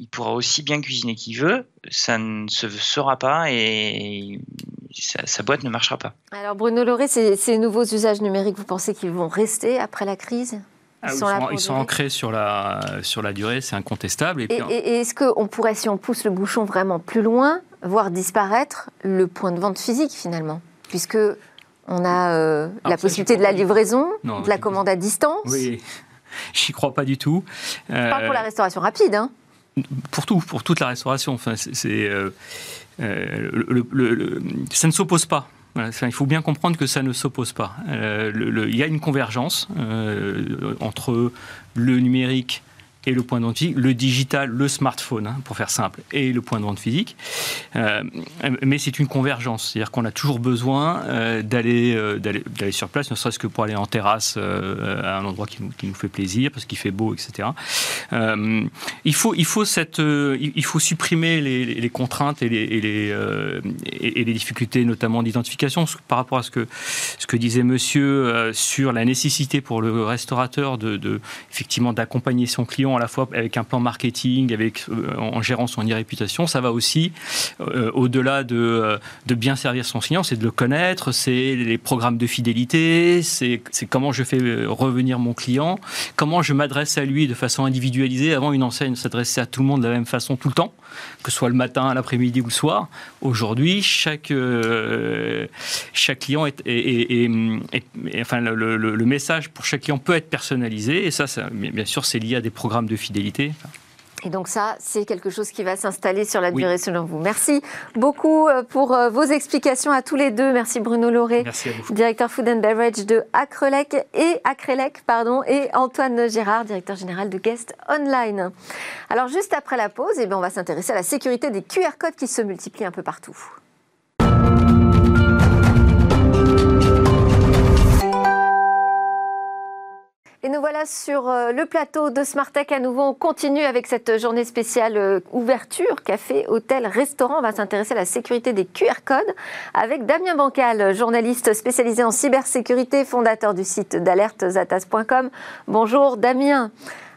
[0.00, 4.40] il pourra aussi bien cuisiner qu'il veut, ça ne se fera pas et
[4.92, 6.14] sa, boîte ne marchera pas.
[6.32, 10.60] Alors Bruno Lauré, ces, nouveaux usages numériques, vous pensez qu'ils vont rester après la crise?
[11.02, 14.42] Ils, ah, sont, ancrés sur la, sur la durée, c'est incontestable.
[14.42, 18.88] Et, et est-ce qu'on pourrait, si on pousse le bouchon vraiment plus loin, voir disparaître
[19.02, 20.62] le point de vente physique finalement?
[20.88, 21.18] Puisque
[21.86, 25.42] on a euh, la possibilité de la livraison, de la commande à distance.
[25.46, 25.82] Oui,
[26.52, 27.44] j'y crois pas du tout.
[27.88, 29.14] Je parle pour la restauration rapide.
[29.14, 29.30] Hein.
[30.10, 31.34] Pour tout, pour toute la restauration.
[31.34, 32.30] Enfin, c'est, euh,
[33.00, 34.42] euh, le,
[34.72, 35.48] ça ne s'oppose pas.
[35.76, 37.76] il faut bien comprendre que ça ne s'oppose pas.
[37.88, 39.68] il y a une convergence
[40.80, 41.32] entre
[41.74, 42.62] le numérique
[43.06, 46.32] et le point de vente physique, le digital, le smartphone, hein, pour faire simple, et
[46.32, 47.16] le point de vente physique.
[47.76, 48.02] Euh,
[48.62, 52.88] mais c'est une convergence, c'est-à-dire qu'on a toujours besoin euh, d'aller, euh, d'aller, d'aller sur
[52.88, 55.94] place, ne serait-ce que pour aller en terrasse à un endroit qui nous, qui nous
[55.94, 57.48] fait plaisir, parce qu'il fait beau, etc.
[58.12, 63.60] il, faut, il, faut cette, il faut supprimer les, les contraintes et les, et les,
[63.92, 66.66] et, les difficultés, notamment d'identification, par rapport à ce que,
[67.18, 72.64] ce que disait monsieur sur la nécessité pour le restaurateur de, de effectivement d'accompagner son
[72.64, 76.60] client à la fois avec un plan marketing, avec, euh, en gérant son e-réputation, ça
[76.60, 77.12] va aussi
[77.60, 81.78] euh, au-delà de, euh, de, bien servir son client, c'est de le connaître, c'est les
[81.78, 85.78] programmes de fidélité, c'est comment je fais revenir mon client,
[86.16, 88.34] comment je m'adresse à lui de façon individualisée.
[88.34, 90.72] Avant, une enseigne s'adressait à tout le monde de la même façon tout le temps,
[91.22, 92.88] que ce soit le matin, l'après-midi ou le soir.
[93.20, 94.32] Aujourd'hui, chaque,
[95.92, 97.30] chaque client est,
[98.20, 102.36] enfin, le, message pour chaque client peut être personnalisé et ça bien sûr, c'est lié
[102.36, 103.52] à des programmes de fidélité.
[104.24, 107.18] Et donc ça, c'est quelque chose qui va s'installer sur la durée selon vous.
[107.18, 107.62] Merci
[107.94, 110.52] beaucoup euh, pour euh, vos explications à tous les deux.
[110.52, 111.44] Merci Bruno Lauré,
[111.90, 117.38] directeur Food and Beverage de Acrelec et Acrelec, pardon, et Antoine Gérard, directeur général de
[117.38, 118.50] Guest Online.
[119.10, 121.96] Alors juste après la pause, eh bien, on va s'intéresser à la sécurité des QR
[121.98, 123.36] codes qui se multiplient un peu partout.
[130.44, 133.00] Et nous voilà sur euh, le plateau de Smartech à nouveau.
[133.00, 137.38] On continue avec cette journée spéciale euh, ouverture, café, hôtel, restaurant.
[137.38, 139.34] On va s'intéresser à la sécurité des QR codes
[139.72, 145.30] avec Damien Bancal, journaliste spécialisé en cybersécurité, fondateur du site d'alertesatas.com.
[145.66, 146.70] Bonjour Damien.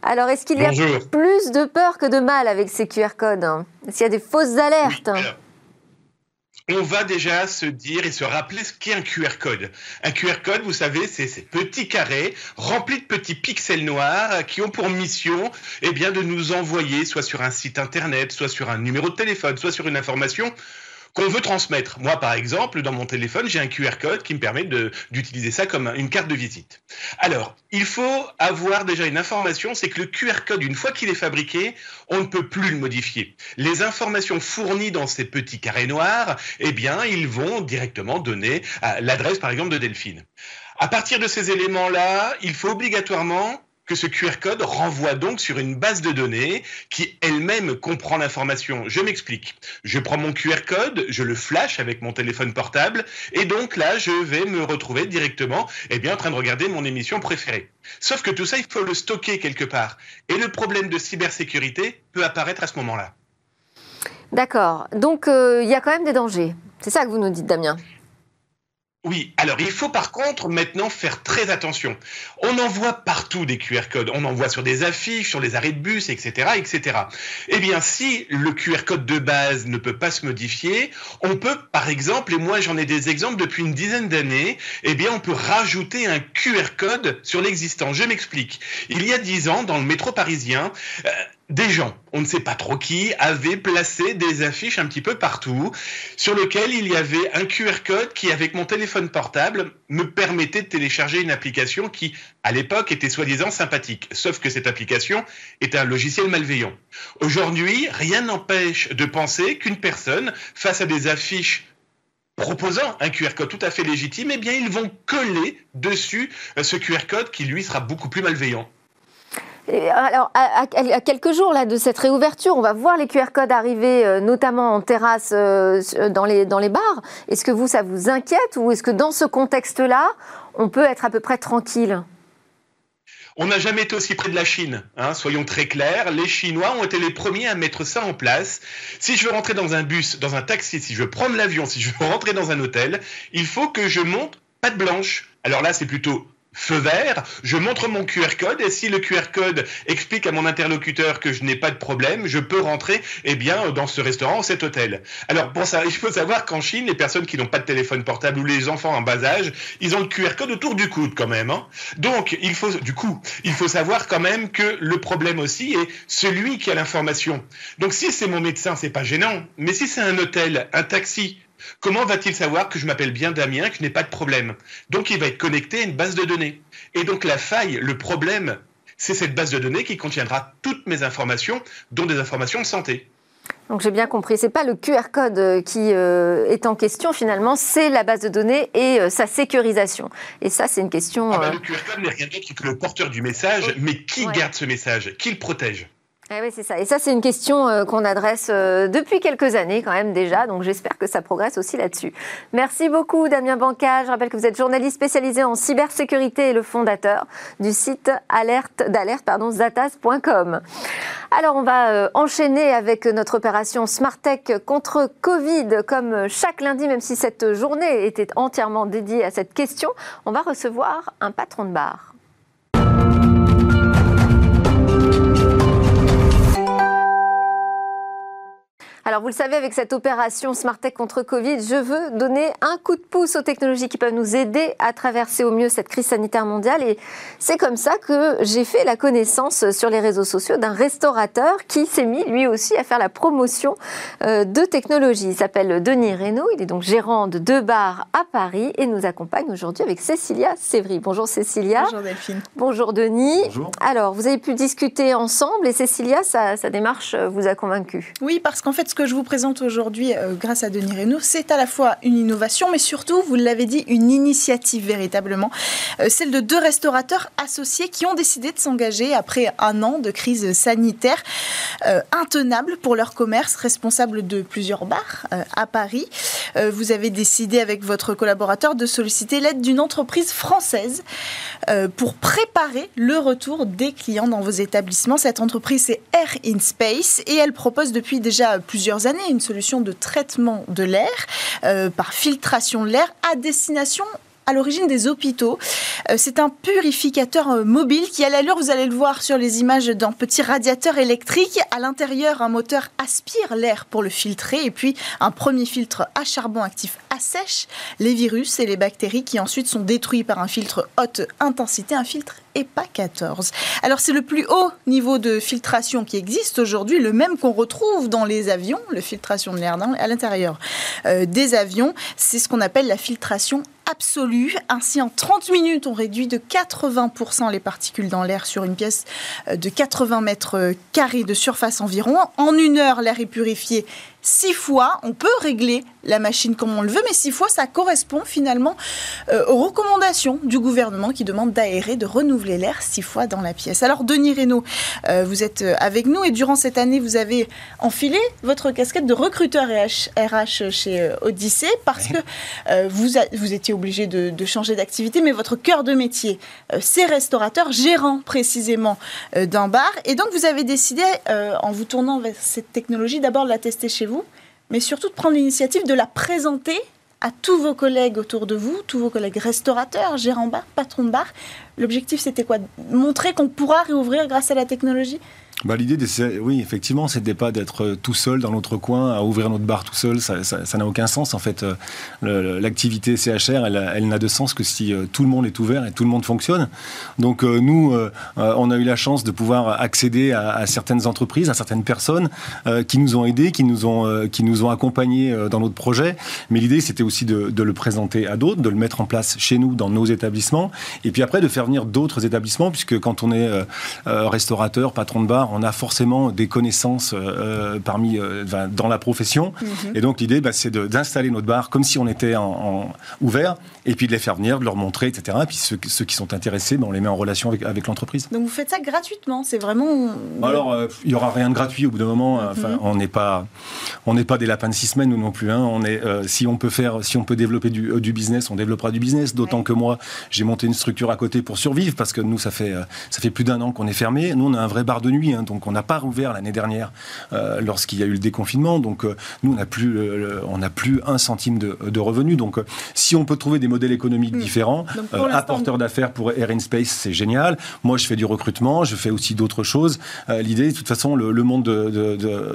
[0.04, 0.72] Alors, est-ce qu'il y a
[1.12, 3.44] plus de peur que de mal avec ces QR codes?
[3.90, 5.10] Est-ce qu'il y a des fausses alertes?
[6.70, 9.72] On va déjà se dire et se rappeler ce qu'est un QR code.
[10.04, 14.62] Un QR code, vous savez, c'est ces petits carrés remplis de petits pixels noirs qui
[14.62, 15.52] ont pour mission
[15.82, 19.16] eh bien, de nous envoyer soit sur un site internet, soit sur un numéro de
[19.16, 20.54] téléphone, soit sur une information
[21.18, 22.00] qu'on veut transmettre.
[22.00, 24.66] Moi, par exemple, dans mon téléphone, j'ai un QR code qui me permet
[25.10, 26.84] d'utiliser ça comme une carte de visite.
[27.18, 31.10] Alors, il faut avoir déjà une information, c'est que le QR code, une fois qu'il
[31.10, 31.74] est fabriqué,
[32.10, 33.36] on ne peut plus le modifier.
[33.58, 38.62] Les informations fournies dans ces petits carrés noirs, eh bien, ils vont directement donner
[39.02, 40.24] l'adresse, par exemple, de Delphine.
[40.78, 45.58] À partir de ces éléments-là, il faut obligatoirement que ce QR code renvoie donc sur
[45.58, 48.84] une base de données qui elle-même comprend l'information.
[48.88, 49.56] Je m'explique.
[49.84, 53.98] Je prends mon QR code, je le flash avec mon téléphone portable, et donc là,
[53.98, 57.72] je vais me retrouver directement eh bien, en train de regarder mon émission préférée.
[58.00, 59.98] Sauf que tout ça, il faut le stocker quelque part.
[60.28, 63.14] Et le problème de cybersécurité peut apparaître à ce moment-là.
[64.34, 64.90] D'accord.
[64.92, 66.54] Donc, euh, il y a quand même des dangers.
[66.82, 67.78] C'est ça que vous nous dites, Damien
[69.08, 71.96] Oui, alors il faut par contre maintenant faire très attention.
[72.44, 75.56] On en voit partout des QR codes, on en voit sur des affiches, sur les
[75.56, 77.00] arrêts de bus, etc., etc.
[77.48, 80.92] Eh bien, si le QR code de base ne peut pas se modifier,
[81.22, 84.94] on peut, par exemple, et moi j'en ai des exemples depuis une dizaine d'années, eh
[84.94, 87.94] bien, on peut rajouter un QR code sur l'existant.
[87.94, 88.60] Je m'explique.
[88.90, 90.74] Il y a dix ans, dans le métro parisien,
[91.06, 91.10] euh,
[91.50, 95.16] des gens, on ne sait pas trop qui, avaient placé des affiches un petit peu
[95.16, 95.72] partout
[96.18, 100.64] sur lesquelles il y avait un QR code qui, avec mon téléphone portable, me permettait
[100.64, 104.10] de télécharger une application qui, à l'époque, était soi-disant sympathique.
[104.12, 105.24] Sauf que cette application
[105.62, 106.74] est un logiciel malveillant.
[107.22, 111.66] Aujourd'hui, rien n'empêche de penser qu'une personne, face à des affiches
[112.36, 116.30] proposant un QR code tout à fait légitime, eh bien, ils vont coller dessus
[116.62, 118.70] ce QR code qui, lui, sera beaucoup plus malveillant
[119.70, 120.66] alors, à,
[121.02, 124.76] quelques jours là, de cette réouverture, on va voir les QR codes arriver, euh, notamment
[124.76, 127.02] en terrasse, euh, dans, les, dans les bars.
[127.28, 130.10] Est-ce que vous, ça vous inquiète ou est-ce que dans ce contexte-là,
[130.56, 132.02] on peut être à peu près tranquille?
[133.40, 136.10] On n'a jamais été aussi près de la Chine, hein, soyons très clairs.
[136.10, 138.62] Les Chinois ont été les premiers à mettre ça en place.
[139.00, 141.68] Si je veux rentrer dans un bus, dans un taxi, si je veux prendre l'avion,
[141.68, 143.00] si je veux rentrer dans un hôtel,
[143.34, 145.30] il faut que je monte patte blanche.
[145.44, 149.32] Alors là, c'est plutôt feu vert, je montre mon QR code et si le QR
[149.32, 153.36] code explique à mon interlocuteur que je n'ai pas de problème, je peux rentrer eh
[153.36, 155.04] bien dans ce restaurant ou cet hôtel.
[155.28, 158.04] Alors pour ça, il faut savoir qu'en Chine, les personnes qui n'ont pas de téléphone
[158.04, 161.14] portable ou les enfants en bas âge, ils ont le QR code autour du coude
[161.16, 161.52] quand même.
[161.52, 161.68] Hein.
[161.98, 165.88] Donc il faut du coup, il faut savoir quand même que le problème aussi est
[166.08, 167.44] celui qui a l'information.
[167.78, 171.40] Donc si c'est mon médecin, c'est pas gênant, mais si c'est un hôtel, un taxi,
[171.80, 174.56] Comment va-t-il savoir que je m'appelle bien Damien, que je n'ai pas de problème?
[174.90, 176.62] Donc il va être connecté à une base de données.
[176.94, 178.58] Et donc la faille, le problème,
[178.98, 183.08] c'est cette base de données qui contiendra toutes mes informations, dont des informations de santé.
[183.70, 187.12] Donc j'ai bien compris, c'est pas le QR code euh, qui euh, est en question
[187.12, 190.10] finalement, c'est la base de données et euh, sa sécurisation.
[190.42, 191.32] Et ça, c'est une question.
[191.34, 194.26] Ah bah, le QR code n'est rien d'autre que le porteur du message, mais qui
[194.28, 195.16] garde ce message?
[195.18, 195.88] Qui le protège?
[196.30, 196.78] Eh oui, c'est ça.
[196.78, 200.46] Et ça, c'est une question euh, qu'on adresse euh, depuis quelques années quand même déjà.
[200.46, 202.14] Donc j'espère que ça progresse aussi là-dessus.
[202.52, 204.04] Merci beaucoup, Damien Banca.
[204.04, 207.28] Je rappelle que vous êtes journaliste spécialisé en cybersécurité et le fondateur
[207.62, 210.60] du site alerte d'alerte pardon zatas.com.
[211.32, 215.84] Alors on va euh, enchaîner avec notre opération Smartech contre Covid.
[215.88, 219.92] Comme chaque lundi, même si cette journée était entièrement dédiée à cette question,
[220.26, 222.07] on va recevoir un patron de bar.
[229.08, 232.98] Alors vous le savez, avec cette opération Tech contre Covid, je veux donner un coup
[232.98, 236.46] de pouce aux technologies qui peuvent nous aider à traverser au mieux cette crise sanitaire
[236.46, 236.84] mondiale.
[236.84, 237.00] Et
[237.40, 241.86] c'est comme ça que j'ai fait la connaissance sur les réseaux sociaux d'un restaurateur qui
[241.86, 243.78] s'est mis lui aussi à faire la promotion
[244.24, 245.30] euh, de technologies.
[245.30, 249.06] Il s'appelle Denis Reynaud, il est donc gérant de deux bars à Paris et nous
[249.06, 251.00] accompagne aujourd'hui avec Cécilia Sévry.
[251.00, 251.84] Bonjour Cécilia.
[251.84, 252.42] Bonjour Delphine.
[252.58, 253.44] Bonjour Denis.
[253.46, 253.72] Bonjour.
[253.80, 258.14] Alors vous avez pu discuter ensemble et Cécilia, sa, sa démarche vous a convaincu.
[258.20, 261.52] Oui, parce qu'en fait, que je vous présente aujourd'hui, euh, grâce à Denis Reynaud, c'est
[261.52, 265.52] à la fois une innovation, mais surtout, vous l'avez dit, une initiative véritablement.
[266.00, 270.10] Euh, celle de deux restaurateurs associés qui ont décidé de s'engager après un an de
[270.10, 271.22] crise sanitaire
[271.86, 276.08] euh, intenable pour leur commerce, responsable de plusieurs bars à Paris.
[276.56, 281.04] vous avez décidé avec votre collaborateur de solliciter l'aide d'une entreprise française
[281.96, 285.18] pour préparer le retour des clients dans vos établissements.
[285.18, 289.82] Cette entreprise, c'est Air in Space et elle propose depuis déjà plusieurs années une solution
[289.82, 291.10] de traitement de l'air
[291.64, 294.06] euh, par filtration de l'air à destination
[294.48, 295.60] à l'origine des hôpitaux.
[296.10, 299.60] Euh, c'est un purificateur euh, mobile qui, à l'allure, vous allez le voir sur les
[299.60, 301.60] images d'un petit radiateur électrique.
[301.72, 306.24] À l'intérieur, un moteur aspire l'air pour le filtrer et puis un premier filtre à
[306.24, 307.68] charbon actif assèche
[308.00, 312.04] les virus et les bactéries qui ensuite sont détruits par un filtre haute intensité, un
[312.04, 313.52] filtre EPA 14.
[313.84, 318.10] Alors c'est le plus haut niveau de filtration qui existe aujourd'hui, le même qu'on retrouve
[318.10, 320.60] dans les avions, le filtration de l'air à l'intérieur
[321.06, 321.94] euh, des avions.
[322.16, 324.56] C'est ce qu'on appelle la filtration absolue.
[324.70, 329.06] Ainsi, en 30 minutes, on réduit de 80% les particules dans l'air sur une pièce
[329.48, 332.18] euh, de 80 mètres carrés de surface environ.
[332.38, 333.86] En une heure, l'air est purifié
[334.28, 335.00] six fois.
[335.04, 338.76] On peut régler la machine comme on le veut, mais six fois, ça correspond finalement
[339.30, 343.54] euh, aux recommandations du gouvernement qui demande d'aérer, de renouveler l'air six fois dans la
[343.54, 343.84] pièce.
[343.84, 344.64] Alors, Denis Reynaud,
[345.08, 347.48] euh, vous êtes euh, avec nous et durant cette année, vous avez
[347.80, 352.18] enfilé votre casquette de recruteur RH chez Odyssée parce que
[352.88, 356.40] vous, vous étiez obligé de, de changer d'activité, mais votre cœur de métier,
[356.80, 358.98] c'est restaurateur, gérant précisément
[359.36, 359.92] d'un bar.
[360.06, 363.90] Et donc, vous avez décidé, en vous tournant vers cette technologie, d'abord de la tester
[363.90, 364.17] chez vous
[364.70, 366.80] mais surtout de prendre l'initiative de la présenter
[367.22, 371.10] à tous vos collègues autour de vous, tous vos collègues restaurateurs, gérants bar, patrons de
[371.10, 371.28] bar.
[371.78, 372.58] L'objectif, c'était quoi?
[372.92, 375.20] Montrer qu'on pourra réouvrir grâce à la technologie?
[375.66, 375.98] Bah, L'idée,
[376.40, 379.84] oui, effectivement, c'était pas d'être euh, tout seul dans notre coin à ouvrir notre bar
[379.84, 380.22] tout seul.
[380.22, 381.34] Ça n'a aucun sens.
[381.34, 381.66] En fait,
[382.24, 385.58] euh, l'activité CHR, elle, elle n'a de sens que si euh, tout le monde est
[385.58, 386.70] ouvert et tout le monde fonctionne.
[387.18, 387.96] Donc nous,
[388.36, 392.30] on a eu la chance de pouvoir accéder à, certaines entreprises, à certaines personnes
[392.88, 396.16] qui nous ont aidés, qui nous ont, qui nous ont accompagnés dans notre projet.
[396.50, 399.36] Mais l'idée, c'était aussi de, de, le présenter à d'autres, de le mettre en place
[399.40, 400.72] chez nous, dans nos établissements,
[401.04, 403.50] et puis après de faire venir d'autres établissements, puisque quand on est
[404.06, 408.98] restaurateur, patron de bar, on a forcément des connaissances euh, euh, parmi, euh, dans la
[408.98, 409.54] profession.
[409.62, 409.96] Mhm.
[409.96, 412.92] Et donc l'idée, bah, c'est d'installer notre bar comme si on était en,
[413.22, 415.38] ouvert, et puis de les faire venir, de leur montrer, etc.
[415.44, 418.28] Et puis ceux, qui sont intéressés, bah, on les met en relation avec, l'entreprise.
[418.32, 420.10] Donc vous faites ça gratuitement, c'est vraiment...
[420.44, 422.42] Alors, il n'y aura rien de gratuit au bout d'un moment.
[422.42, 422.80] Mhm.
[422.82, 423.48] On n'est pas,
[424.06, 425.52] on n'est pas des lapins de six semaines, nous non plus.
[425.52, 425.60] Hein.
[425.60, 429.00] On est, si on peut faire, si on peut développer du, business, on développera du
[429.00, 429.36] business.
[429.36, 432.52] D'autant que moi, j'ai monté une structure à côté pour survivre, parce que nous, ça
[432.52, 432.74] fait,
[433.10, 434.34] ça fait plus d'un an qu'on est fermé.
[434.36, 435.34] Nous, on a un vrai bar de nuit.
[435.38, 436.92] Hein donc on n'a pas rouvert l'année dernière
[437.34, 438.80] euh, lorsqu'il y a eu le déconfinement.
[438.80, 440.00] Donc euh, nous, on n'a plus,
[440.48, 442.38] on plus un centime de, revenus.
[442.38, 444.40] Donc euh, si on peut trouver des modèles économiques hmm.
[444.40, 444.86] différents,
[445.32, 447.58] apporteur d'affaires pour Air in Space, c'est génial.
[447.84, 450.00] Moi, je fais du recrutement, je fais aussi d'autres choses.
[450.30, 451.70] L'idée, de toute façon, le, monde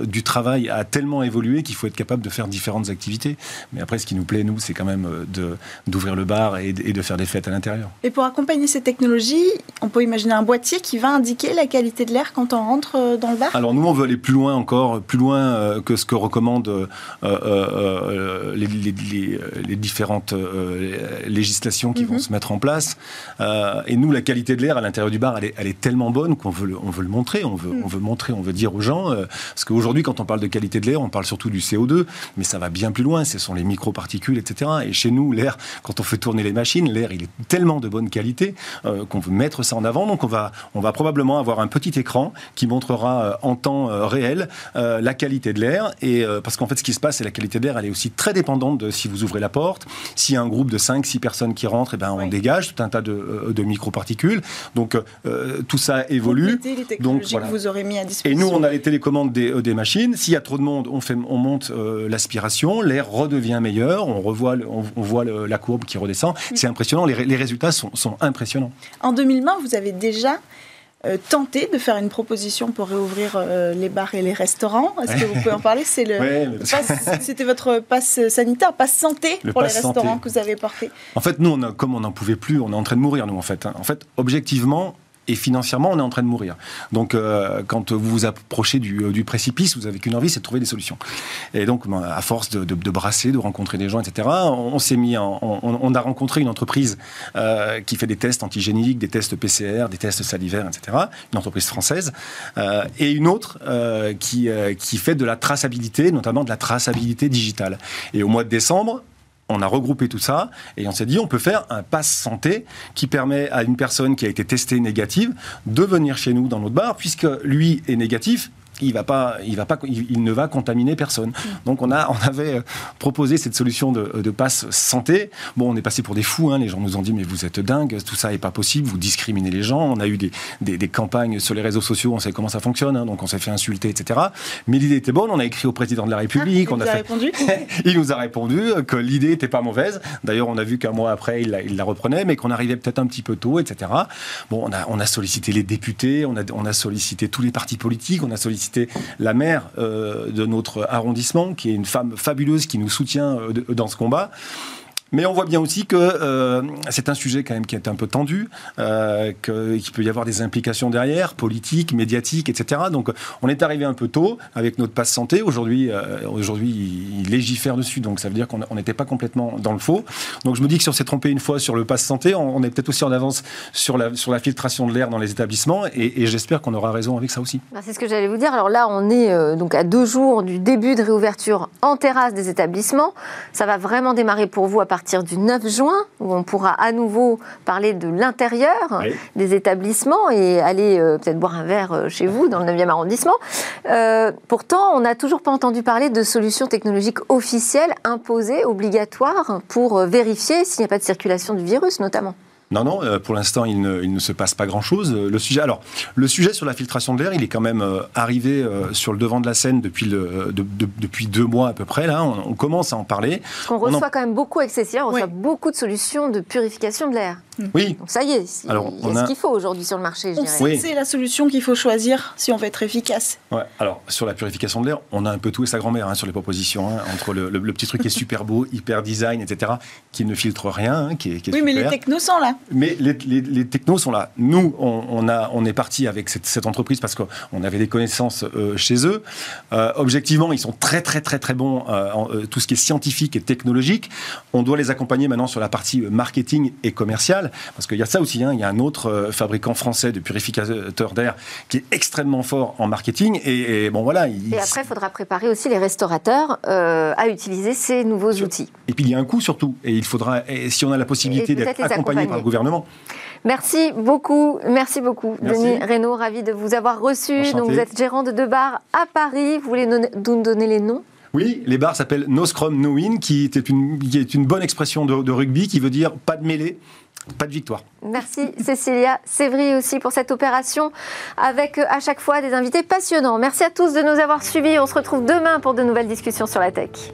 [0.06, 3.36] du travail a tellement évolué qu'il faut être capable de faire différentes activités.
[3.72, 5.08] Mais après, ce qui nous plaît, nous, c'est quand même
[5.86, 7.90] d'ouvrir le bar et, et de faire des fêtes à l'intérieur.
[8.02, 9.48] Et pour accompagner ces technologies,
[9.80, 12.71] on peut imaginer un boîtier qui va indiquer la qualité de l'air quand on rentre
[12.94, 13.54] euh, dans le bar?
[13.54, 16.88] Alors nous, on veut aller plus loin encore, plus loin euh, que ce que recommandent
[17.22, 20.34] euh, les, différentes
[21.26, 22.20] législations qui vont mhm.
[22.20, 22.96] se mettre en place.
[23.86, 26.50] et nous, la qualité de l'air à l'intérieur du bar, elle est, tellement bonne qu'on
[26.50, 27.82] veut, le, on veut le montrer, on veut, mhm.
[27.84, 30.80] on veut montrer, on veut dire aux gens, parce qu'aujourd'hui, quand on parle de qualité
[30.80, 32.06] de l'air, on parle surtout du CO2,
[32.36, 34.70] mais ça va bien plus loin, ce sont les microparticules, etc.
[34.86, 37.88] Et chez nous, l'air, quand on fait tourner les machines, l'air, il est tellement de
[37.88, 40.06] bonne qualité qu'on veut mettre ça en avant.
[40.06, 43.54] Donc on va, on va probablement avoir un petit écran qui montre montrera euh, en
[43.54, 45.92] temps euh, réel euh, la qualité de l'air.
[46.02, 47.90] Et parce qu'en fait, ce qui se passe, c'est la qualité de l'air, elle est
[47.90, 49.86] aussi très dépendante de si vous ouvrez la porte.
[50.16, 52.74] S'il y a un groupe de 5-6 personnes qui rentrent, et eh ben, on dégage
[52.74, 54.42] tout un tas de, de microparticules.
[54.74, 54.96] Donc
[55.68, 56.60] tout ça évolue.
[57.00, 57.46] Donc voilà.
[57.46, 58.30] vous aurez mis à disposition.
[58.30, 60.16] Et nous, on a les télécommandes des, des machines.
[60.16, 61.70] S'il y a trop de monde, on, fait, on monte
[62.08, 66.34] l'aspiration, l'air redevient meilleur, on revoit, on, voit la courbe qui redescend.
[66.34, 66.56] Mm.
[66.56, 68.72] C'est impressionnant, les, les résultats sont, sont impressionnants.
[69.00, 70.38] En 2020, vous avez déjà
[71.04, 74.94] euh, tenté de faire une proposition pour réouvrir euh, les bars et les restaurants.
[75.02, 75.82] Est-ce que vous pouvez en parler?
[75.84, 76.60] C'est le,
[77.20, 80.90] c'était votre passe sanitaire, passe santé pour les restaurants que vous avez porté.
[81.16, 83.26] En fait, nous, on comme on n'en pouvait plus, on est en train de mourir,
[83.26, 83.66] nous, en fait.
[83.66, 83.74] Hein.
[83.78, 84.94] En fait, objectivement,
[85.28, 86.56] et financièrement, on est en train de mourir.
[86.90, 90.44] Donc, euh, quand vous vous approchez du, euh, précipice, vous avez qu'une envie, c'est de
[90.44, 90.98] trouver des solutions.
[91.54, 95.16] Et donc, ben, à force de, brasser, de rencontrer des gens, etc., on, s'est mis,
[95.16, 96.98] on, a rencontré une entreprise
[97.36, 100.96] euh, qui fait des tests antigéniques, des tests PCR, des tests salivaires, etc.,
[101.32, 102.12] une entreprise française,
[102.98, 103.58] et une autre
[104.18, 104.48] qui,
[104.78, 107.78] qui fait de la traçabilité, notamment de la traçabilité digitale.
[108.12, 109.02] Et au mois de décembre,
[109.52, 112.64] on a regroupé tout ça et on s'est dit on peut faire un pass santé
[112.94, 115.32] qui permet à une personne qui a été testée négative
[115.66, 118.50] de venir chez nous dans notre bar puisque lui est négatif
[118.80, 121.30] il va pas, il va pas, il, ne va contaminer personne.
[121.30, 121.48] Mm.
[121.66, 122.62] Donc on a, on avait euh,
[122.98, 125.30] proposé cette solution de, de passe santé.
[125.56, 126.50] Bon, on est passé pour des fous.
[126.50, 126.58] Hein.
[126.58, 128.98] Les gens nous ont dit mais vous êtes dingue, tout ça est pas possible, vous
[128.98, 129.80] discriminez les gens.
[129.80, 132.96] On a eu des, des, campagnes sur les réseaux sociaux, on sait comment ça fonctionne,
[132.96, 133.06] hein.
[133.06, 134.20] donc on s'est fait insulter, etc.
[134.66, 135.30] Mais l'idée était bonne.
[135.30, 136.68] On a écrit au président de la République.
[136.70, 136.92] Ah, on a, fait...
[136.92, 137.32] répondu.
[137.84, 140.00] il nous a répondu que l'idée était pas mauvaise.
[140.24, 142.76] D'ailleurs, on a vu qu'un mois après, il la, il la reprenait, mais qu'on arrivait
[142.76, 143.90] peut-être un petit peu tôt, etc.
[144.50, 147.50] Bon, on a, on a sollicité les députés, on a, on a sollicité tous les
[147.50, 148.61] partis politiques, on a sollicité
[149.18, 153.52] la maire euh, de notre arrondissement, qui est une femme fabuleuse qui nous soutient euh,
[153.68, 154.30] dans ce combat.
[155.12, 157.94] Mais on voit bien aussi que euh, c'est un sujet quand même qui est un
[157.94, 158.48] peu tendu,
[158.78, 162.82] euh, qu'il peut y avoir des implications derrière, politiques, médiatiques, etc.
[162.90, 163.10] Donc
[163.42, 165.42] on est arrivé un peu tôt avec notre passe santé.
[165.42, 166.70] Aujourd'hui, euh, aujourd'hui,
[167.20, 170.02] il légifère dessus, donc ça veut dire qu'on n'était pas complètement dans le faux.
[170.46, 172.34] Donc je me dis que si on s'est trompé une fois sur le passe santé,
[172.34, 173.42] on, est peut-être aussi en avance
[173.74, 177.18] sur la, sur la filtration de l'air dans les établissements, et, j'espère qu'on aura raison
[177.18, 177.60] avec ça aussi.
[177.72, 178.54] Bah, c'est ce que j'allais vous dire.
[178.54, 182.32] Alors là, on est euh, donc à deux jours du début de réouverture en terrasse
[182.32, 183.12] des établissements.
[183.52, 186.70] Ça va vraiment démarrer pour vous à partir partir du 9 juin, où on pourra
[186.70, 189.02] à nouveau parler de l'intérieur
[189.34, 192.88] des établissements et aller euh, peut-être boire un verre euh, chez vous dans le 9e
[192.88, 193.34] arrondissement.
[193.90, 199.98] Euh, pourtant, on n'a toujours pas entendu parler de solutions technologiques officielles imposées, obligatoires, pour
[200.06, 202.36] vérifier s'il n'y a pas de circulation du virus notamment.
[202.72, 205.14] Non, non, euh, pour l'instant, il ne, se passe pas grand-chose.
[205.14, 205.82] Le sujet, alors,
[206.14, 209.12] le sujet sur la filtration de l'air, il est quand même euh, arrivé euh, sur
[209.12, 212.06] le devant de la scène depuis, le, depuis deux mois à peu près.
[212.06, 213.42] Là, on, commence à en parler.
[213.68, 217.36] on, reçoit quand même beaucoup avec on reçoit beaucoup de solutions de purification de l'air.
[217.74, 217.94] Oui.
[217.98, 220.34] Donc ça y est, alors, il y a, ce qu'il faut aujourd'hui sur le marché.
[220.46, 223.38] C'est la solution qu'il faut choisir si on veut être efficace.
[223.50, 223.62] Ouais.
[223.78, 226.14] Alors, sur la purification de l'air, on a un peu tout et sa grand-mère hein,
[226.14, 226.88] sur les propositions.
[226.88, 229.72] Hein, entre le, petit truc qui est super beau, hyper design, etc.,
[230.12, 232.54] qui ne filtre rien, hein, qui est, Oui, mais les technos sont là.
[232.70, 234.30] Mais les, technos sont là.
[234.36, 238.76] Nous, on, a, on est parti avec cette, entreprise parce qu'on avait des connaissances euh,
[238.76, 239.22] chez eux.
[239.72, 242.76] Euh, objectivement, ils sont très, très, très, très bons euh, en tout ce qui est
[242.76, 244.10] scientifique et technologique.
[244.52, 248.06] On doit les accompagner maintenant sur la partie marketing et commerciale, parce qu'il y a
[248.06, 248.38] ça aussi.
[248.38, 251.34] il y a un autre fabricant français de purificateurs d'air
[251.68, 253.40] qui est extrêmement fort en marketing.
[253.44, 254.28] Et, bon, voilà.
[254.28, 258.70] Et après, il faudra préparer aussi les restaurateurs à utiliser ces nouveaux outils.
[258.88, 259.74] Et puis, il y a un coût surtout.
[259.84, 262.51] Et il faudra, si on a la possibilité d'être accompagné par le gouvernement.
[263.44, 267.52] Merci beaucoup, merci beaucoup, Denis Reynaud, ravi de vous avoir reçu.
[267.52, 269.58] Donc, vous êtes gérant de deux bars à Paris.
[269.58, 271.02] Vous voulez nous donner les noms?
[271.34, 274.62] Oui, les bars s'appellent No Scrum No Win, qui est une, qui est une bonne
[274.62, 276.78] expression de, de, rugby, qui veut dire pas de mêlée.
[277.38, 277.84] Pas de victoire.
[278.04, 280.90] Merci Cécilia Sévry aussi pour cette opération
[281.36, 283.38] avec euh, à chaque fois des invités passionnants.
[283.38, 284.78] Merci à tous de nous avoir suivis.
[284.80, 287.12] On se retrouve demain pour de nouvelles discussions sur la tech.